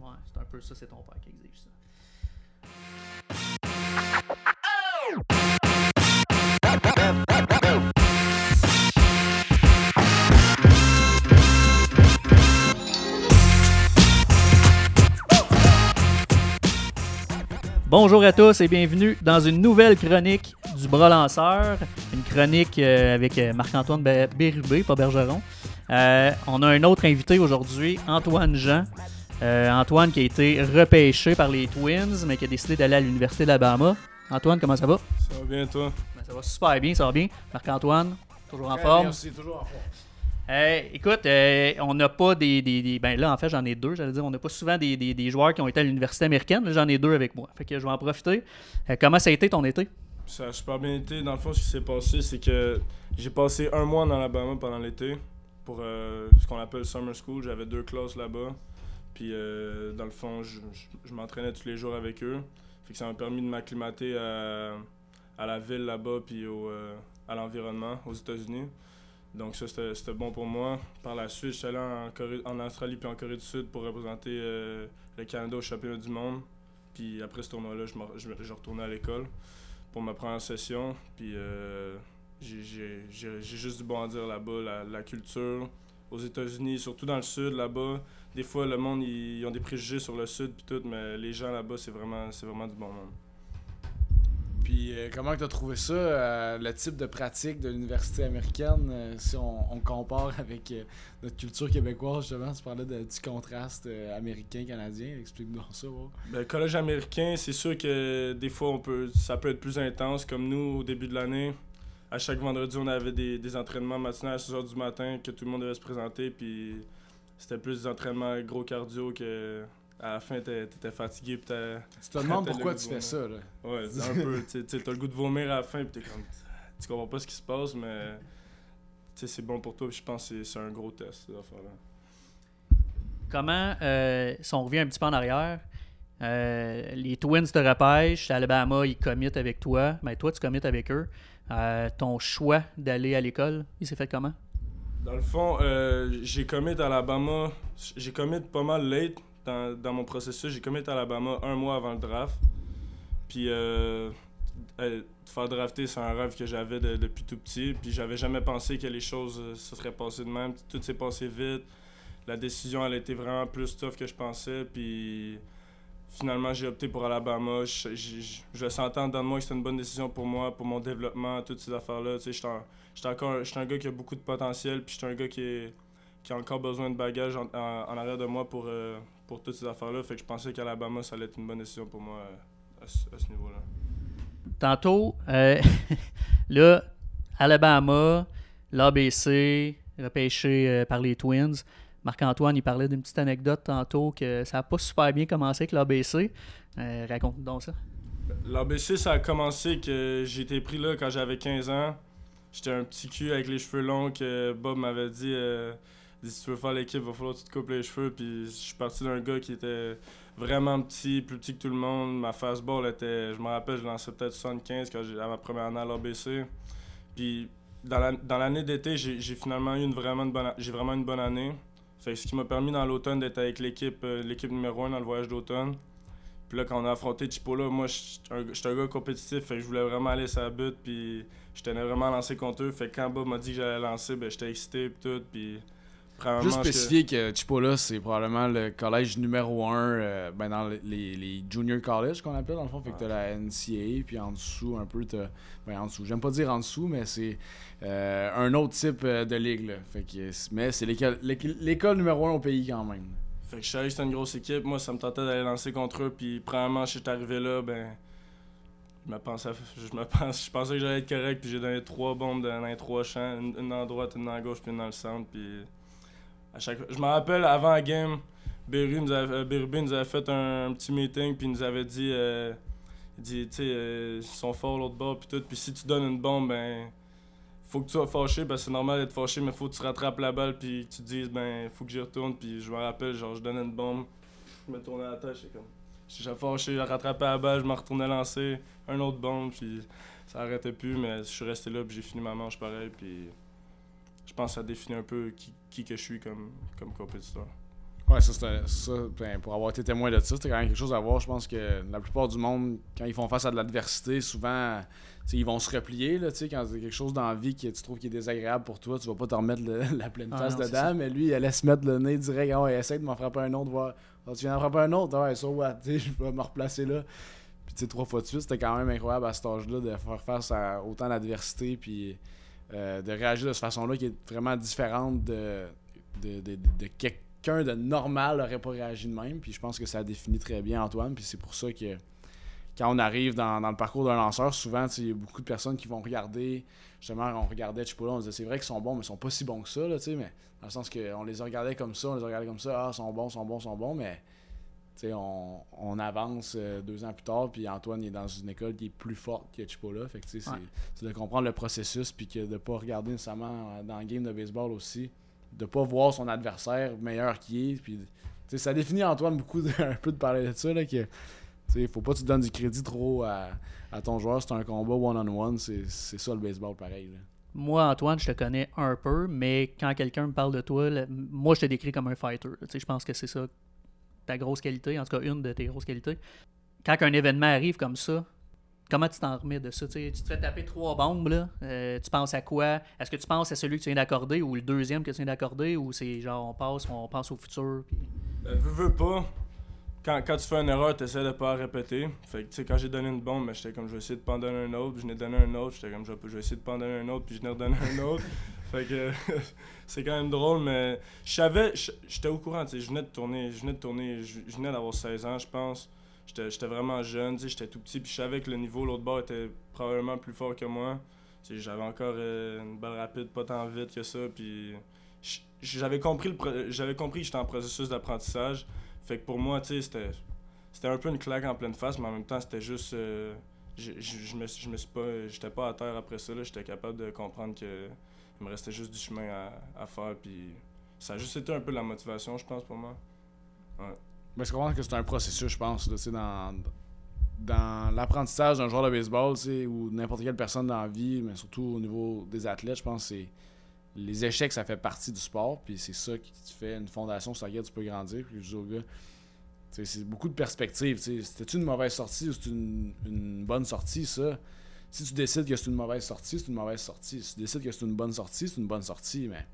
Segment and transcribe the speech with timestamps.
[0.00, 1.70] Ouais, c'est un peu ça, c'est ton père qui exige ça.
[17.86, 21.76] Bonjour à tous et bienvenue dans une nouvelle chronique du bras lanceur.
[22.14, 25.42] Une chronique euh, avec euh, Marc-Antoine Bé- Bérubé, pas Bergeron.
[25.90, 28.84] Euh, on a un autre invité aujourd'hui, Antoine Jean.
[29.42, 33.00] Euh, Antoine qui a été repêché par les Twins, mais qui a décidé d'aller à
[33.00, 33.96] l'Université d'Alabama.
[34.30, 34.98] Antoine, comment ça va?
[35.18, 35.92] Ça va bien, toi?
[36.14, 37.26] Ben, ça va super bien, ça va bien.
[37.52, 38.16] Marc-Antoine,
[38.50, 39.00] toujours en Très forme?
[39.02, 39.82] bien aussi, toujours en forme.
[40.50, 43.74] Euh, écoute, euh, on n'a pas des, des- des- Ben là, en fait, j'en ai
[43.74, 44.24] deux, j'allais dire.
[44.24, 46.64] On n'a pas souvent des, des- des joueurs qui ont été à l'université américaine.
[46.64, 47.48] Là, J'en ai deux avec moi.
[47.56, 48.42] Fait que je vais en profiter.
[48.90, 49.88] Euh, comment ça a été ton été?
[50.26, 51.22] Ça a super bien été.
[51.22, 52.80] Dans le fond, ce qui s'est passé, c'est que
[53.16, 55.16] j'ai passé un mois en Alabama pendant l'été
[55.64, 57.42] pour euh, ce qu'on appelle Summer School.
[57.44, 58.52] J'avais deux classes là-bas.
[59.14, 60.60] Puis, euh, dans le fond, je,
[61.04, 62.38] je- m'entraînais tous les jours avec eux.
[62.84, 64.76] Fait que ça m'a permis de m'acclimater à,
[65.38, 66.96] à la ville là-bas puis au, euh,
[67.28, 68.68] à l'environnement aux États-Unis.
[69.34, 70.80] Donc ça, c'était bon pour moi.
[71.02, 73.66] Par la suite, je suis allé en, Corée- en Australie puis en Corée du Sud
[73.68, 76.40] pour représenter euh, le Canada au championnat du monde.
[76.94, 79.26] Puis après ce tournoi-là, je, je, je retournais à l'école
[79.92, 80.96] pour ma première session.
[81.16, 81.34] Puis
[82.40, 84.60] j'ai juste du bon à dire là-bas.
[84.62, 85.68] La, la culture
[86.10, 88.02] aux États-Unis, surtout dans le sud, là-bas.
[88.34, 91.16] Des fois, le monde, ils, ils ont des préjugés sur le sud puis tout, mais
[91.18, 93.10] les gens là-bas, c'est vraiment, c'est vraiment du bon monde.
[94.62, 98.88] Puis euh, comment tu as trouvé ça, euh, le type de pratique de l'université américaine,
[98.92, 100.72] euh, si on, on compare avec
[101.22, 105.88] notre culture québécoise, justement, tu parlais de, du contraste américain-canadien, explique-nous ça.
[105.88, 106.08] ouais.
[106.30, 109.78] Ben, le collège américain, c'est sûr que des fois, on peut, ça peut être plus
[109.78, 110.24] intense.
[110.24, 111.52] Comme nous, au début de l'année,
[112.10, 115.30] à chaque vendredi, on avait des, des entraînements matinaux à 6 h du matin que
[115.30, 116.30] tout le monde devait se présenter.
[116.30, 116.84] Puis
[117.38, 119.64] c'était plus des entraînements gros cardio que
[120.00, 121.36] à la fin, t'es- t'étais fatigué.
[121.36, 123.36] Puis t'as- Tu te demandes pourquoi tu fais ça, là.
[123.64, 124.42] ouais, un peu.
[124.46, 125.84] T'as le goût de vomir à la fin.
[125.84, 126.22] Puis t'es comme.
[126.80, 128.14] Tu comprends pas ce qui se passe, mais
[129.14, 129.88] c'est bon pour toi.
[129.88, 131.70] Puis je pense que c'est- c'est un gros test, cette affaire-là.
[133.30, 135.60] Comment, euh, si on revient un petit peu en arrière,
[136.22, 140.90] euh, les Twins te repêchent, Alabama, ils committent avec toi, mais toi, tu committes avec
[140.90, 141.06] eux.
[141.50, 144.32] Euh, ton choix d'aller à l'école, il s'est fait comment?
[145.04, 147.50] Dans le fond, euh, j'ai commit à Alabama.
[147.96, 150.52] J'ai commit pas mal late dans, mon processus.
[150.52, 152.38] J'ai commit à Alabama un mois avant le draft.
[153.28, 154.10] Puis, euh,
[154.80, 157.74] euh, faire drafter, c'est un rêve que j'avais de- depuis tout petit.
[157.80, 160.52] Puis, j'avais jamais pensé que les choses euh, se seraient passées de même.
[160.68, 161.62] Tout s'est passé vite.
[162.26, 164.64] La décision, elle a été vraiment plus tough que je pensais.
[164.64, 165.38] Puis,
[166.10, 167.64] finalement, j'ai opté pour Alabama.
[167.64, 170.54] Je, je, je- sentais en dedans de moi que c'était une bonne décision pour moi,
[170.56, 172.18] pour mon développement, toutes ces affaires-là.
[172.18, 175.06] Tu sais, j'étais un- encore j'étais un gars qui a beaucoup de potentiel, puis j'étais
[175.06, 175.74] un gars qui, est-
[176.22, 179.54] qui a encore besoin de bagages en, en- arrière de moi pour, euh, pour toutes
[179.54, 180.02] ces affaires-là.
[180.02, 182.88] Fait que je pensais qu'Alabama, ça allait être une bonne décision pour moi euh, à,
[182.88, 183.58] ce- niveau-là.
[184.58, 185.60] Tantôt, euh,
[186.48, 186.82] là,
[187.38, 188.26] Alabama,
[188.72, 191.54] l'ABC, repêché par les Twins.
[192.04, 195.72] Marc-Antoine, il parlait d'une petite anecdote tantôt que ça n'a pas super bien commencé avec
[195.72, 196.30] l'ABC.
[196.78, 197.72] Euh, Raconte-nous donc ça.
[198.46, 201.96] L'ABC, ça a commencé que été pris là quand j'avais 15 ans.
[202.52, 205.72] J'étais un petit cul avec les cheveux longs que Bob m'avait dit, euh,
[206.22, 208.10] dit si tu veux faire l'équipe, va falloir que tu te coupes les cheveux.
[208.12, 209.98] Puis je suis parti d'un gars qui était
[210.36, 212.18] vraiment petit, plus petit que tout le monde.
[212.20, 215.80] Ma fastball était, je me rappelle, je lançais peut-être 75 quand à ma première année
[215.80, 216.44] à l'ABC.
[217.14, 217.48] Puis
[217.84, 220.26] dans la- dans l'année d'été, j'ai finalement eu une vraiment
[220.72, 221.52] vraiment une bonne année.
[222.00, 224.98] Fait ce qui m'a permis dans l'automne d'être avec l'équipe euh, l'équipe numéro 1 dans
[224.98, 225.76] le voyage d'automne.
[226.48, 229.84] Puis là, quand on a affronté Chipola, moi, j'étais un, un gars compétitif, je voulais
[229.84, 231.24] vraiment aller sur la butte, puis
[231.54, 232.72] je tenais vraiment à lancer contre eux.
[232.72, 235.60] Fait que quand Bob m'a dit que j'allais lancer, ben j'étais excité, puis tout, puis...
[236.42, 242.22] Juste spécifier que Chipola, c'est probablement le collège numéro 1 ben dans les, junior college
[242.22, 242.80] qu'on appelle dans le fond.
[242.80, 245.28] Fait que t'as la NCAA, puis en dessous, un peu, t'as.
[245.66, 246.04] Ben en dessous.
[246.04, 247.38] J'aime pas dire en dessous, mais c'est
[247.82, 249.74] euh, un autre type euh, de ligue, là.
[249.90, 253.06] Fait que, mais c'est l'école numéro 1 au pays quand même.
[253.44, 254.64] Fait que je savais que c'était une grosse équipe.
[254.64, 256.14] Moi, ça me tentait d'aller lancer contre eux.
[256.16, 257.96] Puis, premièrement, je suis arrivé là, ben.
[259.06, 261.40] Je me pensais, je me pense, je pensais que j'allais être correct.
[261.40, 263.38] Puis, j'ai donné trois bombes dans les trois champs.
[263.38, 265.28] Une, une dans la droite, une dans la gauche, puis une dans le centre.
[265.30, 265.64] Puis,
[266.54, 268.18] à chaque Je me rappelle, avant la game,
[268.66, 271.36] Berube nous, avait, euh, nous avait fait un, petit meeting.
[271.36, 272.10] Puis, il nous avait dit.
[272.12, 272.52] euh,
[273.18, 275.18] il dit, tu euh, ils sont forts l'autre bord.
[275.18, 275.42] Puis, tout.
[275.46, 276.90] Puis, si tu donnes une bombe, ben
[277.70, 279.82] faut que tu sois fâché parce que c'est normal d'être fâché, mais faut que tu
[279.82, 282.70] rattrapes la balle puis que tu te dises ben faut que j'y retourne puis je
[282.70, 284.06] me rappelle genre je donnais une bombe,
[284.66, 285.68] je me tournais la tête, j'étais comme
[286.08, 288.58] j'étais fâché, j'ai rattrapé la balle, je me retournais lancer
[288.88, 289.82] un autre bombe puis
[290.26, 293.28] ça arrêtait plus mais je suis resté là puis j'ai fini ma manche pareil puis
[294.26, 297.46] je pense que ça définit un peu qui, qui que je suis comme comme compétiteur.
[298.10, 300.76] Ouais, ça, c'est ça ben, pour avoir été témoin de ça, c'était quand même quelque
[300.76, 301.20] chose à voir.
[301.20, 304.80] Je pense que la plupart du monde, quand ils font face à de l'adversité, souvent,
[305.32, 306.18] ils vont se replier.
[306.18, 308.10] Là, quand il y a quelque chose dans la vie que tu trouves qui est
[308.10, 309.62] désagréable pour toi, tu vas pas te remettre
[309.96, 312.52] la pleine ah face dedans, mais lui, il allait se mettre le nez direct.
[312.52, 313.94] Ah, ouais, essaie de m'en frapper un autre, voir.
[314.26, 317.04] Ah, tu viens d'en frapper un autre, ouais, so what, je vais me replacer là.
[317.64, 319.96] Puis, tu sais, trois fois de suite, c'était quand même incroyable à cet âge-là de
[319.96, 322.18] faire face à autant d'adversité, puis
[322.72, 325.66] euh, de réagir de cette façon-là qui est vraiment différente de,
[326.22, 329.40] de, de, quelqu'un de normal n'aurait pas réagi de même.
[329.40, 331.14] Puis je pense que ça définit très bien Antoine.
[331.14, 331.96] Puis c'est pour ça que
[332.78, 335.76] quand on arrive dans, le parcours d'un lanceur, souvent, il y a beaucoup de personnes
[335.76, 336.64] qui vont regarder.
[337.00, 339.30] Justement, on regardait Chipola, on disait c'est vrai qu'ils sont bons, mais ils sont pas
[339.30, 339.86] si bons que ça.
[339.86, 342.84] Là, mais dans le sens qu'on les regardait comme ça, on les regardait comme ça.
[342.84, 343.94] Ah, ils sont bons, ils sont bons, ils sont bons.
[343.94, 344.22] Mais
[345.12, 348.86] on, on avance euh, deux ans plus tard, puis Antoine est dans une école qui
[348.86, 350.08] est plus forte que Chipola.
[350.08, 353.98] Fait que c'est de comprendre le processus, puis que de pas regarder nécessairement euh, dans
[353.98, 355.10] le game de baseball aussi
[355.52, 357.82] de pas voir son adversaire meilleur qu'il est.
[357.82, 358.00] Puis,
[358.56, 360.72] ça définit Antoine beaucoup un peu de parler de ça.
[360.72, 361.06] Là, que,
[361.88, 363.50] faut pas que tu donnes du crédit trop à,
[364.02, 364.42] ton joueur.
[364.42, 365.58] C'est un combat one-on-one.
[365.58, 367.10] c'est ça le baseball pareil.
[367.52, 371.56] Moi, Antoine, je te connais un peu, mais quand quelqu'un me parle de toi, moi,
[371.56, 372.50] je te décris comme un fighter.
[372.72, 373.48] Je pense que c'est ça
[374.30, 376.18] ta grosse qualité, en tout cas une de tes grosses qualités.
[376.86, 378.24] Quand un événement arrive comme ça,
[378.90, 379.86] Comment tu t'en remets de ça?
[379.86, 381.48] tu te fais taper trois bombes, là.
[381.62, 382.80] Euh, tu penses à quoi?
[382.98, 385.18] Est-ce que tu penses à celui que tu viens d'accorder ou le deuxième que tu
[385.18, 387.84] viens d'accorder ou c'est genre on passe, on pense au futur?
[387.86, 387.96] Puis...
[388.42, 389.24] Ben, veux, pas.
[390.04, 392.08] Quand, quand, tu fais une erreur, tu essaies de pas répéter.
[392.26, 394.32] Fait que, quand j'ai donné une bombe, ben, j'étais comme, je vais essayer de pas
[394.32, 396.56] en donner un autre, puis je n'ai donné un autre, j'étais comme, je vais, essayer
[396.56, 398.24] de pas en donner un autre, puis je n'ai redonné un autre.
[398.70, 399.10] Fait que,
[399.86, 403.08] c'est quand même drôle, mais je savais, j'étais au courant, tu sais, je venais de
[403.08, 405.90] tourner, je venais de tourner, je venais d'avoir 16 ans, je pense.
[406.26, 409.50] J'étais vraiment jeune, j'étais tout petit, puis je savais que le niveau, l'autre bord était
[409.72, 411.00] probablement plus fort que moi.
[411.48, 414.74] J'avais encore euh, une balle rapide, pas tant vite que ça, puis
[415.60, 416.36] j'avais compris
[416.68, 418.66] j'avais compris que j'étais en processus d'apprentissage.
[419.02, 420.12] Fait que pour moi, tu c'était
[420.72, 423.34] c'était un peu une claque en pleine face, mais en même temps, c'était juste euh,
[423.76, 426.98] je, je, me, je me suis pas j'étais pas à terre après ça j'étais capable
[426.98, 427.88] de comprendre que
[428.40, 430.54] il me restait juste du chemin à, faire puis
[430.98, 432.96] ça a juste été un peu la motivation, je pense pour moi.
[433.78, 433.96] Ouais.
[434.36, 436.54] Mais je comprends que c'est un processus, je pense, dans,
[437.38, 439.34] dans l'apprentissage d'un joueur de baseball,
[439.66, 443.08] ou n'importe quelle personne dans la vie, mais surtout au niveau des athlètes, je pense
[443.08, 443.24] que
[443.96, 447.34] les échecs, ça fait partie du sport, puis c'est ça qui te fait une fondation
[447.34, 448.24] sur laquelle tu peux grandir.
[448.26, 448.40] Puis
[449.84, 450.98] c'est beaucoup de perspectives.
[450.98, 454.38] C'était-tu une mauvaise sortie ou une, une, bonne sortie, ça?
[454.90, 457.22] Si tu décides que c'est une mauvaise sortie, c'est une mauvaise sortie.
[457.22, 459.28] Si tu décides que c'est une bonne sortie, c'est une bonne sortie.
[459.28, 459.46] Mais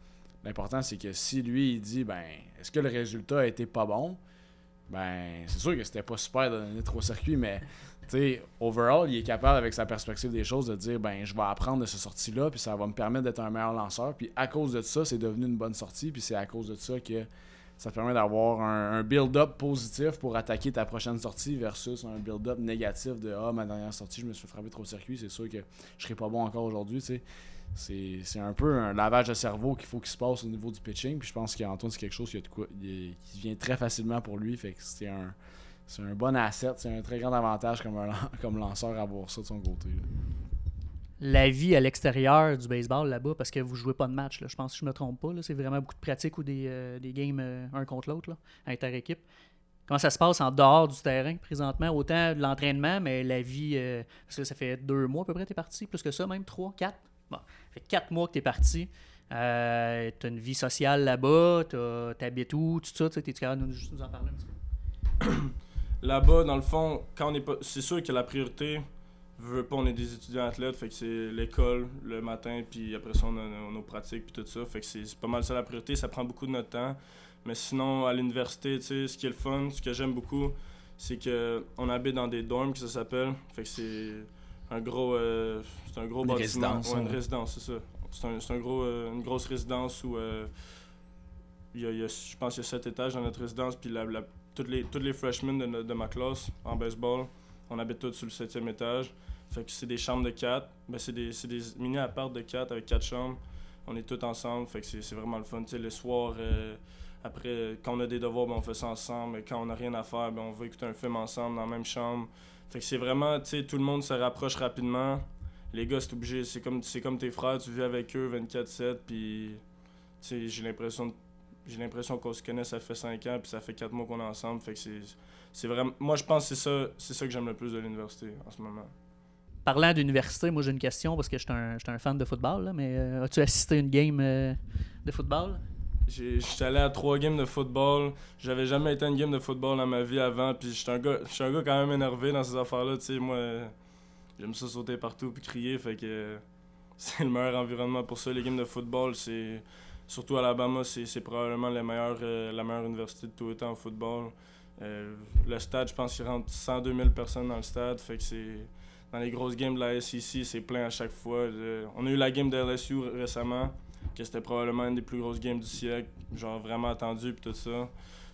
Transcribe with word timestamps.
l'important, 0.44 0.80
c'est 0.82 0.96
que 0.96 1.12
si 1.12 1.42
lui, 1.42 1.74
il 1.74 1.80
dit, 1.80 2.04
ben, 2.04 2.24
est-ce 2.58 2.70
que 2.70 2.80
le 2.80 2.88
résultat 2.88 3.40
a 3.40 3.46
été 3.46 3.66
pas 3.66 3.84
bon? 3.84 4.16
ben 4.88 5.44
c'est 5.46 5.58
sûr 5.58 5.76
que 5.76 5.82
c'était 5.82 6.02
pas 6.02 6.16
super 6.16 6.50
de 6.50 6.58
donner 6.58 6.82
trop 6.82 7.00
circuit, 7.00 7.36
mais 7.36 7.60
tu 8.08 8.18
sais, 8.18 8.42
overall, 8.60 9.10
il 9.10 9.18
est 9.18 9.22
capable 9.22 9.58
avec 9.58 9.74
sa 9.74 9.84
perspective 9.84 10.30
des 10.30 10.44
choses 10.44 10.66
de 10.66 10.76
dire 10.76 11.00
ben 11.00 11.24
je 11.24 11.34
vais 11.34 11.42
apprendre 11.42 11.80
de 11.80 11.86
cette 11.86 12.00
sortie-là, 12.00 12.50
puis 12.50 12.60
ça 12.60 12.76
va 12.76 12.86
me 12.86 12.92
permettre 12.92 13.24
d'être 13.24 13.40
un 13.40 13.50
meilleur 13.50 13.72
lanceur. 13.72 14.14
Puis 14.14 14.30
à 14.36 14.46
cause 14.46 14.72
de 14.72 14.80
ça, 14.80 15.04
c'est 15.04 15.18
devenu 15.18 15.46
une 15.46 15.56
bonne 15.56 15.74
sortie, 15.74 16.12
puis 16.12 16.20
c'est 16.20 16.36
à 16.36 16.46
cause 16.46 16.68
de 16.68 16.76
ça 16.76 17.00
que 17.00 17.24
ça 17.76 17.90
te 17.90 17.94
permet 17.94 18.14
d'avoir 18.14 18.62
un, 18.62 19.02
build-up 19.02 19.58
positif 19.58 20.18
pour 20.18 20.34
attaquer 20.36 20.72
ta 20.72 20.84
prochaine 20.86 21.18
sortie 21.18 21.56
versus 21.56 22.04
un 22.04 22.18
build-up 22.18 22.58
négatif 22.58 23.18
de 23.18 23.32
Ah, 23.32 23.52
ma 23.52 23.66
dernière 23.66 23.92
sortie, 23.92 24.22
je 24.22 24.26
me 24.26 24.32
suis 24.32 24.48
frapper 24.48 24.70
trop 24.70 24.84
circuit, 24.84 25.18
c'est 25.18 25.28
sûr 25.28 25.48
que 25.48 25.58
je 25.98 26.04
serai 26.04 26.14
pas 26.14 26.28
bon 26.28 26.42
encore 26.42 26.64
aujourd'hui, 26.64 27.02
c'est 27.74 28.40
un 28.40 28.52
peu 28.54 28.78
un 28.78 28.94
lavage 28.94 29.28
de 29.28 29.34
cerveau 29.34 29.74
qu'il 29.74 29.86
faut 29.86 29.98
qu'il 29.98 30.08
se 30.08 30.16
passe 30.16 30.44
au 30.44 30.48
niveau 30.48 30.70
du 30.70 30.80
pitching. 30.80 31.18
Puis 31.18 31.28
je 31.28 31.34
pense 31.34 31.54
qu'Antoine, 31.54 31.90
c'est 31.90 31.98
quelque 31.98 32.14
chose 32.14 32.30
qui, 32.30 32.42
qui, 32.42 33.40
vient 33.40 33.54
très 33.54 33.76
facilement 33.76 34.20
pour 34.20 34.38
lui. 34.38 34.56
Fait 34.56 34.72
que 34.72 34.82
c'est 34.82 35.08
un, 35.08 35.34
un 35.98 36.14
bon 36.14 36.34
asset. 36.36 36.72
C'est 36.76 36.96
un 36.96 37.02
très 37.02 37.18
grand 37.18 37.32
avantage 37.32 37.82
comme, 37.82 37.98
un, 37.98 38.12
comme 38.40 38.56
lanceur 38.56 38.96
à 38.96 39.02
avoir 39.02 39.28
ça 39.28 39.42
de 39.42 39.46
son 39.46 39.60
côté. 39.60 39.88
La 41.20 41.48
vie 41.48 41.74
à 41.74 41.80
l'extérieur 41.80 42.58
du 42.58 42.68
baseball 42.68 43.08
là-bas, 43.08 43.34
parce 43.34 43.50
que 43.50 43.60
vous 43.60 43.74
jouez 43.74 43.94
pas 43.94 44.06
de 44.06 44.12
match, 44.12 44.38
je 44.46 44.54
pense 44.54 44.74
que 44.74 44.78
je 44.78 44.84
me 44.84 44.92
trompe 44.92 45.18
pas. 45.18 45.30
C'est 45.40 45.54
vraiment 45.54 45.78
beaucoup 45.78 45.94
de 45.94 46.00
pratique 46.00 46.36
ou 46.36 46.42
des, 46.42 46.66
euh, 46.68 46.98
des 46.98 47.12
games 47.14 47.40
euh, 47.40 47.66
un 47.72 47.86
contre 47.86 48.10
l'autre, 48.10 48.36
inter-équipe. 48.66 49.20
Comment 49.86 49.98
ça 49.98 50.10
se 50.10 50.18
passe 50.18 50.42
en 50.42 50.50
dehors 50.50 50.88
du 50.88 51.00
terrain 51.00 51.36
présentement? 51.36 51.88
Autant 51.88 52.34
de 52.34 52.40
l'entraînement, 52.40 53.00
mais 53.00 53.22
la 53.22 53.40
vie. 53.40 53.74
Euh, 53.76 54.02
parce 54.26 54.36
que 54.36 54.44
ça 54.44 54.54
fait 54.54 54.76
deux 54.76 55.06
mois 55.06 55.22
à 55.22 55.24
peu 55.24 55.32
près, 55.32 55.46
tu 55.46 55.52
es 55.52 55.54
parti, 55.54 55.86
plus 55.86 56.02
que 56.02 56.10
ça, 56.10 56.26
même 56.26 56.44
trois, 56.44 56.74
quatre? 56.76 56.98
Bon, 57.30 57.38
ça 57.38 57.72
fait 57.72 57.84
quatre 57.88 58.10
mois 58.10 58.26
que 58.26 58.32
tu 58.32 58.38
es 58.40 58.42
parti. 58.42 58.88
Tu 59.30 59.34
as 59.34 60.10
une 60.24 60.38
vie 60.38 60.54
sociale 60.54 61.04
là-bas, 61.04 61.64
tu 61.70 62.24
habites 62.24 62.52
où, 62.52 62.80
tout 62.82 62.90
ça. 62.94 63.08
Tu 63.08 63.20
es 63.20 63.32
capable 63.32 63.62
de 63.62 63.66
nous, 63.68 63.76
nous 63.92 64.02
en 64.02 64.08
parler 64.08 64.28
un 64.28 64.34
petit 64.34 64.46
peu? 65.18 65.30
là-bas, 66.02 66.44
dans 66.44 66.56
le 66.56 66.62
fond, 66.62 67.04
quand 67.14 67.30
on 67.30 67.34
est 67.34 67.40
pas. 67.40 67.56
C'est 67.62 67.80
sûr 67.80 68.02
que 68.02 68.12
la 68.12 68.22
priorité, 68.22 68.82
veut 69.38 69.64
pas, 69.64 69.76
on 69.76 69.86
est 69.86 69.92
des 69.92 70.14
étudiants 70.14 70.46
athlètes, 70.46 70.76
fait 70.76 70.88
que 70.88 70.94
c'est 70.94 71.30
l'école 71.30 71.88
le 72.02 72.20
matin, 72.22 72.62
puis 72.68 72.94
après 72.94 73.14
ça, 73.14 73.26
on 73.26 73.36
a, 73.36 73.72
nos 73.72 73.82
pratiques, 73.82 74.24
puis 74.26 74.32
tout 74.32 74.46
ça. 74.46 74.64
Fait 74.66 74.80
que 74.80 74.86
c'est 74.86 75.18
pas 75.18 75.28
mal 75.28 75.44
ça 75.44 75.54
la 75.54 75.62
priorité. 75.62 75.96
Ça 75.96 76.08
prend 76.08 76.24
beaucoup 76.24 76.46
de 76.46 76.52
notre 76.52 76.70
temps. 76.70 76.96
Mais 77.44 77.54
sinon, 77.54 78.06
à 78.06 78.12
l'université, 78.12 78.78
tu 78.78 78.84
sais, 78.84 79.08
ce 79.08 79.16
qui 79.16 79.26
est 79.26 79.30
le 79.30 79.34
fun, 79.34 79.68
ce 79.70 79.80
que 79.80 79.92
j'aime 79.92 80.12
beaucoup, 80.12 80.52
c'est 80.98 81.18
qu'on 81.22 81.88
habite 81.88 82.14
dans 82.14 82.28
des 82.28 82.42
dorms, 82.42 82.72
que 82.72 82.78
ça 82.78 82.88
s'appelle. 82.88 83.34
Fait 83.54 83.62
que 83.62 83.68
c'est 83.68 84.12
un 84.70 84.80
gros, 84.80 85.14
euh, 85.14 85.62
c'est 85.92 86.00
un 86.00 86.06
gros 86.06 86.22
une 86.22 86.28
bâtiment. 86.28 86.72
Résidence, 86.74 86.94
une 86.96 87.08
résidence, 87.08 87.54
c'est 87.54 87.72
ça. 87.72 87.78
C'est 88.10 88.26
un, 88.26 88.56
un, 88.56 88.58
gros, 88.58 88.82
euh, 88.82 89.12
une 89.12 89.22
grosse 89.22 89.46
résidence 89.46 90.02
où 90.02 90.16
euh, 90.16 90.46
il 91.74 91.82
y 91.82 91.86
a, 91.86 92.08
je 92.08 92.36
pense 92.36 92.54
qu'il 92.54 92.62
y 92.62 92.66
a 92.66 92.68
sept 92.68 92.86
étages 92.86 93.14
dans 93.14 93.20
notre 93.20 93.40
résidence. 93.40 93.76
Puis 93.76 93.90
la, 93.90 94.04
la, 94.04 94.22
toutes, 94.54 94.68
les, 94.68 94.84
toutes 94.84 95.02
les 95.02 95.12
freshmen 95.12 95.58
de, 95.58 95.82
de, 95.82 95.94
ma 95.94 96.08
classe 96.08 96.50
en 96.64 96.76
baseball, 96.76 97.26
on 97.70 97.78
habite 97.78 97.98
tous 97.98 98.12
sur 98.12 98.26
le 98.26 98.30
septième 98.30 98.68
étage. 98.68 99.12
Fait 99.50 99.64
que 99.64 99.70
c'est 99.70 99.86
des 99.86 99.96
chambres 99.96 100.24
de 100.24 100.30
quatre. 100.30 100.68
Ben, 100.88 100.98
c'est 100.98 101.12
des, 101.12 101.30
des 101.30 101.60
mini 101.78 101.98
apparts 101.98 102.30
de 102.30 102.40
quatre 102.40 102.72
avec 102.72 102.86
quatre 102.86 103.04
chambres. 103.04 103.38
On 103.86 103.96
est 103.96 104.02
tous 104.02 104.24
ensemble. 104.24 104.66
Fait 104.66 104.80
que 104.80 104.86
c'est 104.86 105.14
vraiment 105.14 105.38
le 105.38 105.44
fun. 105.44 105.62
sais 105.66 105.78
le 105.78 105.90
soir, 105.90 106.34
après, 107.26 107.78
quand 107.82 107.96
on 107.96 108.00
a 108.00 108.06
des 108.06 108.18
devoirs, 108.18 108.46
ben, 108.46 108.54
on 108.54 108.62
fait 108.62 108.74
ça 108.74 108.86
ensemble. 108.86 109.42
Quand 109.46 109.60
on 109.60 109.66
n'a 109.66 109.74
rien 109.74 109.94
à 109.94 110.02
faire, 110.02 110.30
ben, 110.32 110.42
on 110.42 110.52
va 110.52 110.66
écouter 110.66 110.86
un 110.86 110.94
film 110.94 111.16
ensemble 111.16 111.56
dans 111.56 111.62
la 111.62 111.68
même 111.68 111.84
chambre. 111.84 112.28
Fait 112.70 112.78
que 112.78 112.84
c'est 112.84 112.96
vraiment, 112.96 113.38
tu 113.40 113.46
sais, 113.46 113.64
tout 113.64 113.76
le 113.76 113.84
monde 113.84 114.02
se 114.02 114.14
rapproche 114.14 114.56
rapidement. 114.56 115.20
Les 115.72 115.86
gars, 115.86 116.00
c'est 116.00 116.12
obligé, 116.12 116.44
c'est 116.44 116.60
comme, 116.60 116.80
comme 117.02 117.18
tes 117.18 117.30
frères, 117.30 117.58
tu 117.58 117.70
vis 117.70 117.82
avec 117.82 118.14
eux 118.16 118.30
24-7, 118.32 118.98
puis, 119.06 119.56
j'ai 120.22 120.62
l'impression 120.62 121.12
j'ai 121.66 121.78
l'impression 121.78 122.18
qu'on 122.18 122.32
se 122.32 122.42
connaît, 122.42 122.64
ça 122.64 122.80
fait 122.80 122.94
5 122.94 123.26
ans, 123.26 123.38
puis 123.40 123.50
ça 123.50 123.60
fait 123.60 123.74
4 123.74 123.92
mois 123.92 124.06
qu'on 124.06 124.20
est 124.20 124.24
ensemble. 124.24 124.60
Fait 124.60 124.74
que 124.74 124.78
c'est, 124.78 125.00
c'est 125.52 125.68
vraiment. 125.68 125.92
Moi, 125.98 126.16
je 126.16 126.24
pense 126.24 126.48
que 126.48 126.54
c'est 126.54 126.62
ça, 126.62 126.88
c'est 126.98 127.14
ça 127.14 127.26
que 127.26 127.32
j'aime 127.32 127.46
le 127.46 127.54
plus 127.54 127.72
de 127.72 127.78
l'université 127.78 128.28
en 128.46 128.50
ce 128.50 128.60
moment. 128.60 128.86
Parlant 129.64 129.92
d'université, 129.92 130.52
moi 130.52 130.62
j'ai 130.62 130.70
une 130.70 130.78
question 130.78 131.16
parce 131.16 131.28
que 131.28 131.38
je 131.38 131.42
suis 131.42 131.52
un, 131.52 131.76
un, 131.88 131.98
fan 131.98 132.16
de 132.16 132.24
football, 132.24 132.66
là, 132.66 132.72
mais 132.72 132.96
euh, 132.96 133.24
as-tu 133.24 133.40
assisté 133.40 133.74
à 133.74 133.78
une 133.78 133.90
game 133.90 134.20
euh, 134.20 134.54
de 135.04 135.10
football? 135.10 135.58
J'étais 136.06 136.64
allé 136.64 136.78
à 136.78 136.88
trois 136.88 137.18
games 137.18 137.36
de 137.36 137.44
football. 137.44 138.12
J'avais 138.38 138.66
jamais 138.66 138.94
été 138.94 139.04
à 139.04 139.08
une 139.08 139.16
game 139.16 139.30
de 139.30 139.40
football 139.40 139.76
dans 139.76 139.86
ma 139.86 140.02
vie 140.02 140.20
avant. 140.20 140.54
Puis 140.54 140.72
j'étais 140.72 140.92
un 140.92 140.98
gars, 141.00 141.18
un 141.40 141.52
gars 141.52 141.62
quand 141.64 141.80
même 141.80 141.92
énervé 141.92 142.30
dans 142.30 142.44
ces 142.44 142.54
affaires-là. 142.54 142.96
Tu 142.96 143.04
sais, 143.06 143.18
moi, 143.18 143.38
j'aime 144.38 144.54
ça 144.54 144.68
sauter 144.68 144.96
partout 144.96 145.32
puis 145.32 145.42
crier. 145.42 145.78
Fait 145.78 145.96
que 145.96 146.36
c'est 146.96 147.24
le 147.24 147.30
meilleur 147.30 147.56
environnement 147.56 148.04
pour 148.04 148.18
ça. 148.18 148.32
Les 148.32 148.42
games 148.42 148.56
de 148.56 148.64
football, 148.64 149.16
c'est 149.16 149.62
surtout 150.06 150.36
à 150.36 150.40
Alabama, 150.40 150.82
c'est 150.84 151.20
probablement 151.20 151.68
la 151.68 151.82
meilleure, 151.82 152.18
euh, 152.22 152.52
la 152.52 152.64
meilleure 152.64 152.84
université 152.84 153.26
de 153.26 153.32
tout 153.32 153.48
le 153.48 153.56
temps 153.56 153.70
en 153.70 153.74
football. 153.74 154.30
Euh, 154.82 155.14
le 155.46 155.58
stade, 155.58 155.88
je 155.88 155.94
pense 155.94 156.16
qu'il 156.16 156.26
rentre 156.26 156.50
102 156.50 156.94
000 156.94 157.10
personnes 157.10 157.48
dans 157.48 157.56
le 157.56 157.62
stade. 157.62 157.98
Fait 158.00 158.18
que 158.18 158.24
dans 159.12 159.18
les 159.18 159.30
grosses 159.30 159.56
games 159.56 159.74
de 159.74 159.80
la 159.80 160.00
SEC, 160.00 160.44
c'est 160.44 160.60
plein 160.60 160.86
à 160.86 160.90
chaque 160.90 161.12
fois. 161.12 161.38
Euh, 161.38 161.86
on 161.96 162.06
a 162.06 162.10
eu 162.10 162.16
la 162.16 162.30
game 162.30 162.50
de 162.50 162.56
LSU 162.56 162.98
récemment, 162.98 163.72
que 164.14 164.22
c'était 164.24 164.40
probablement 164.40 164.86
une 164.86 164.94
des 164.94 165.02
plus 165.02 165.18
grosses 165.18 165.40
games 165.40 165.60
du 165.60 165.66
siècle, 165.66 166.08
genre 166.34 166.60
vraiment 166.60 166.88
attendu 166.88 167.32
puis 167.32 167.42
tout 167.42 167.54
ça. 167.54 167.88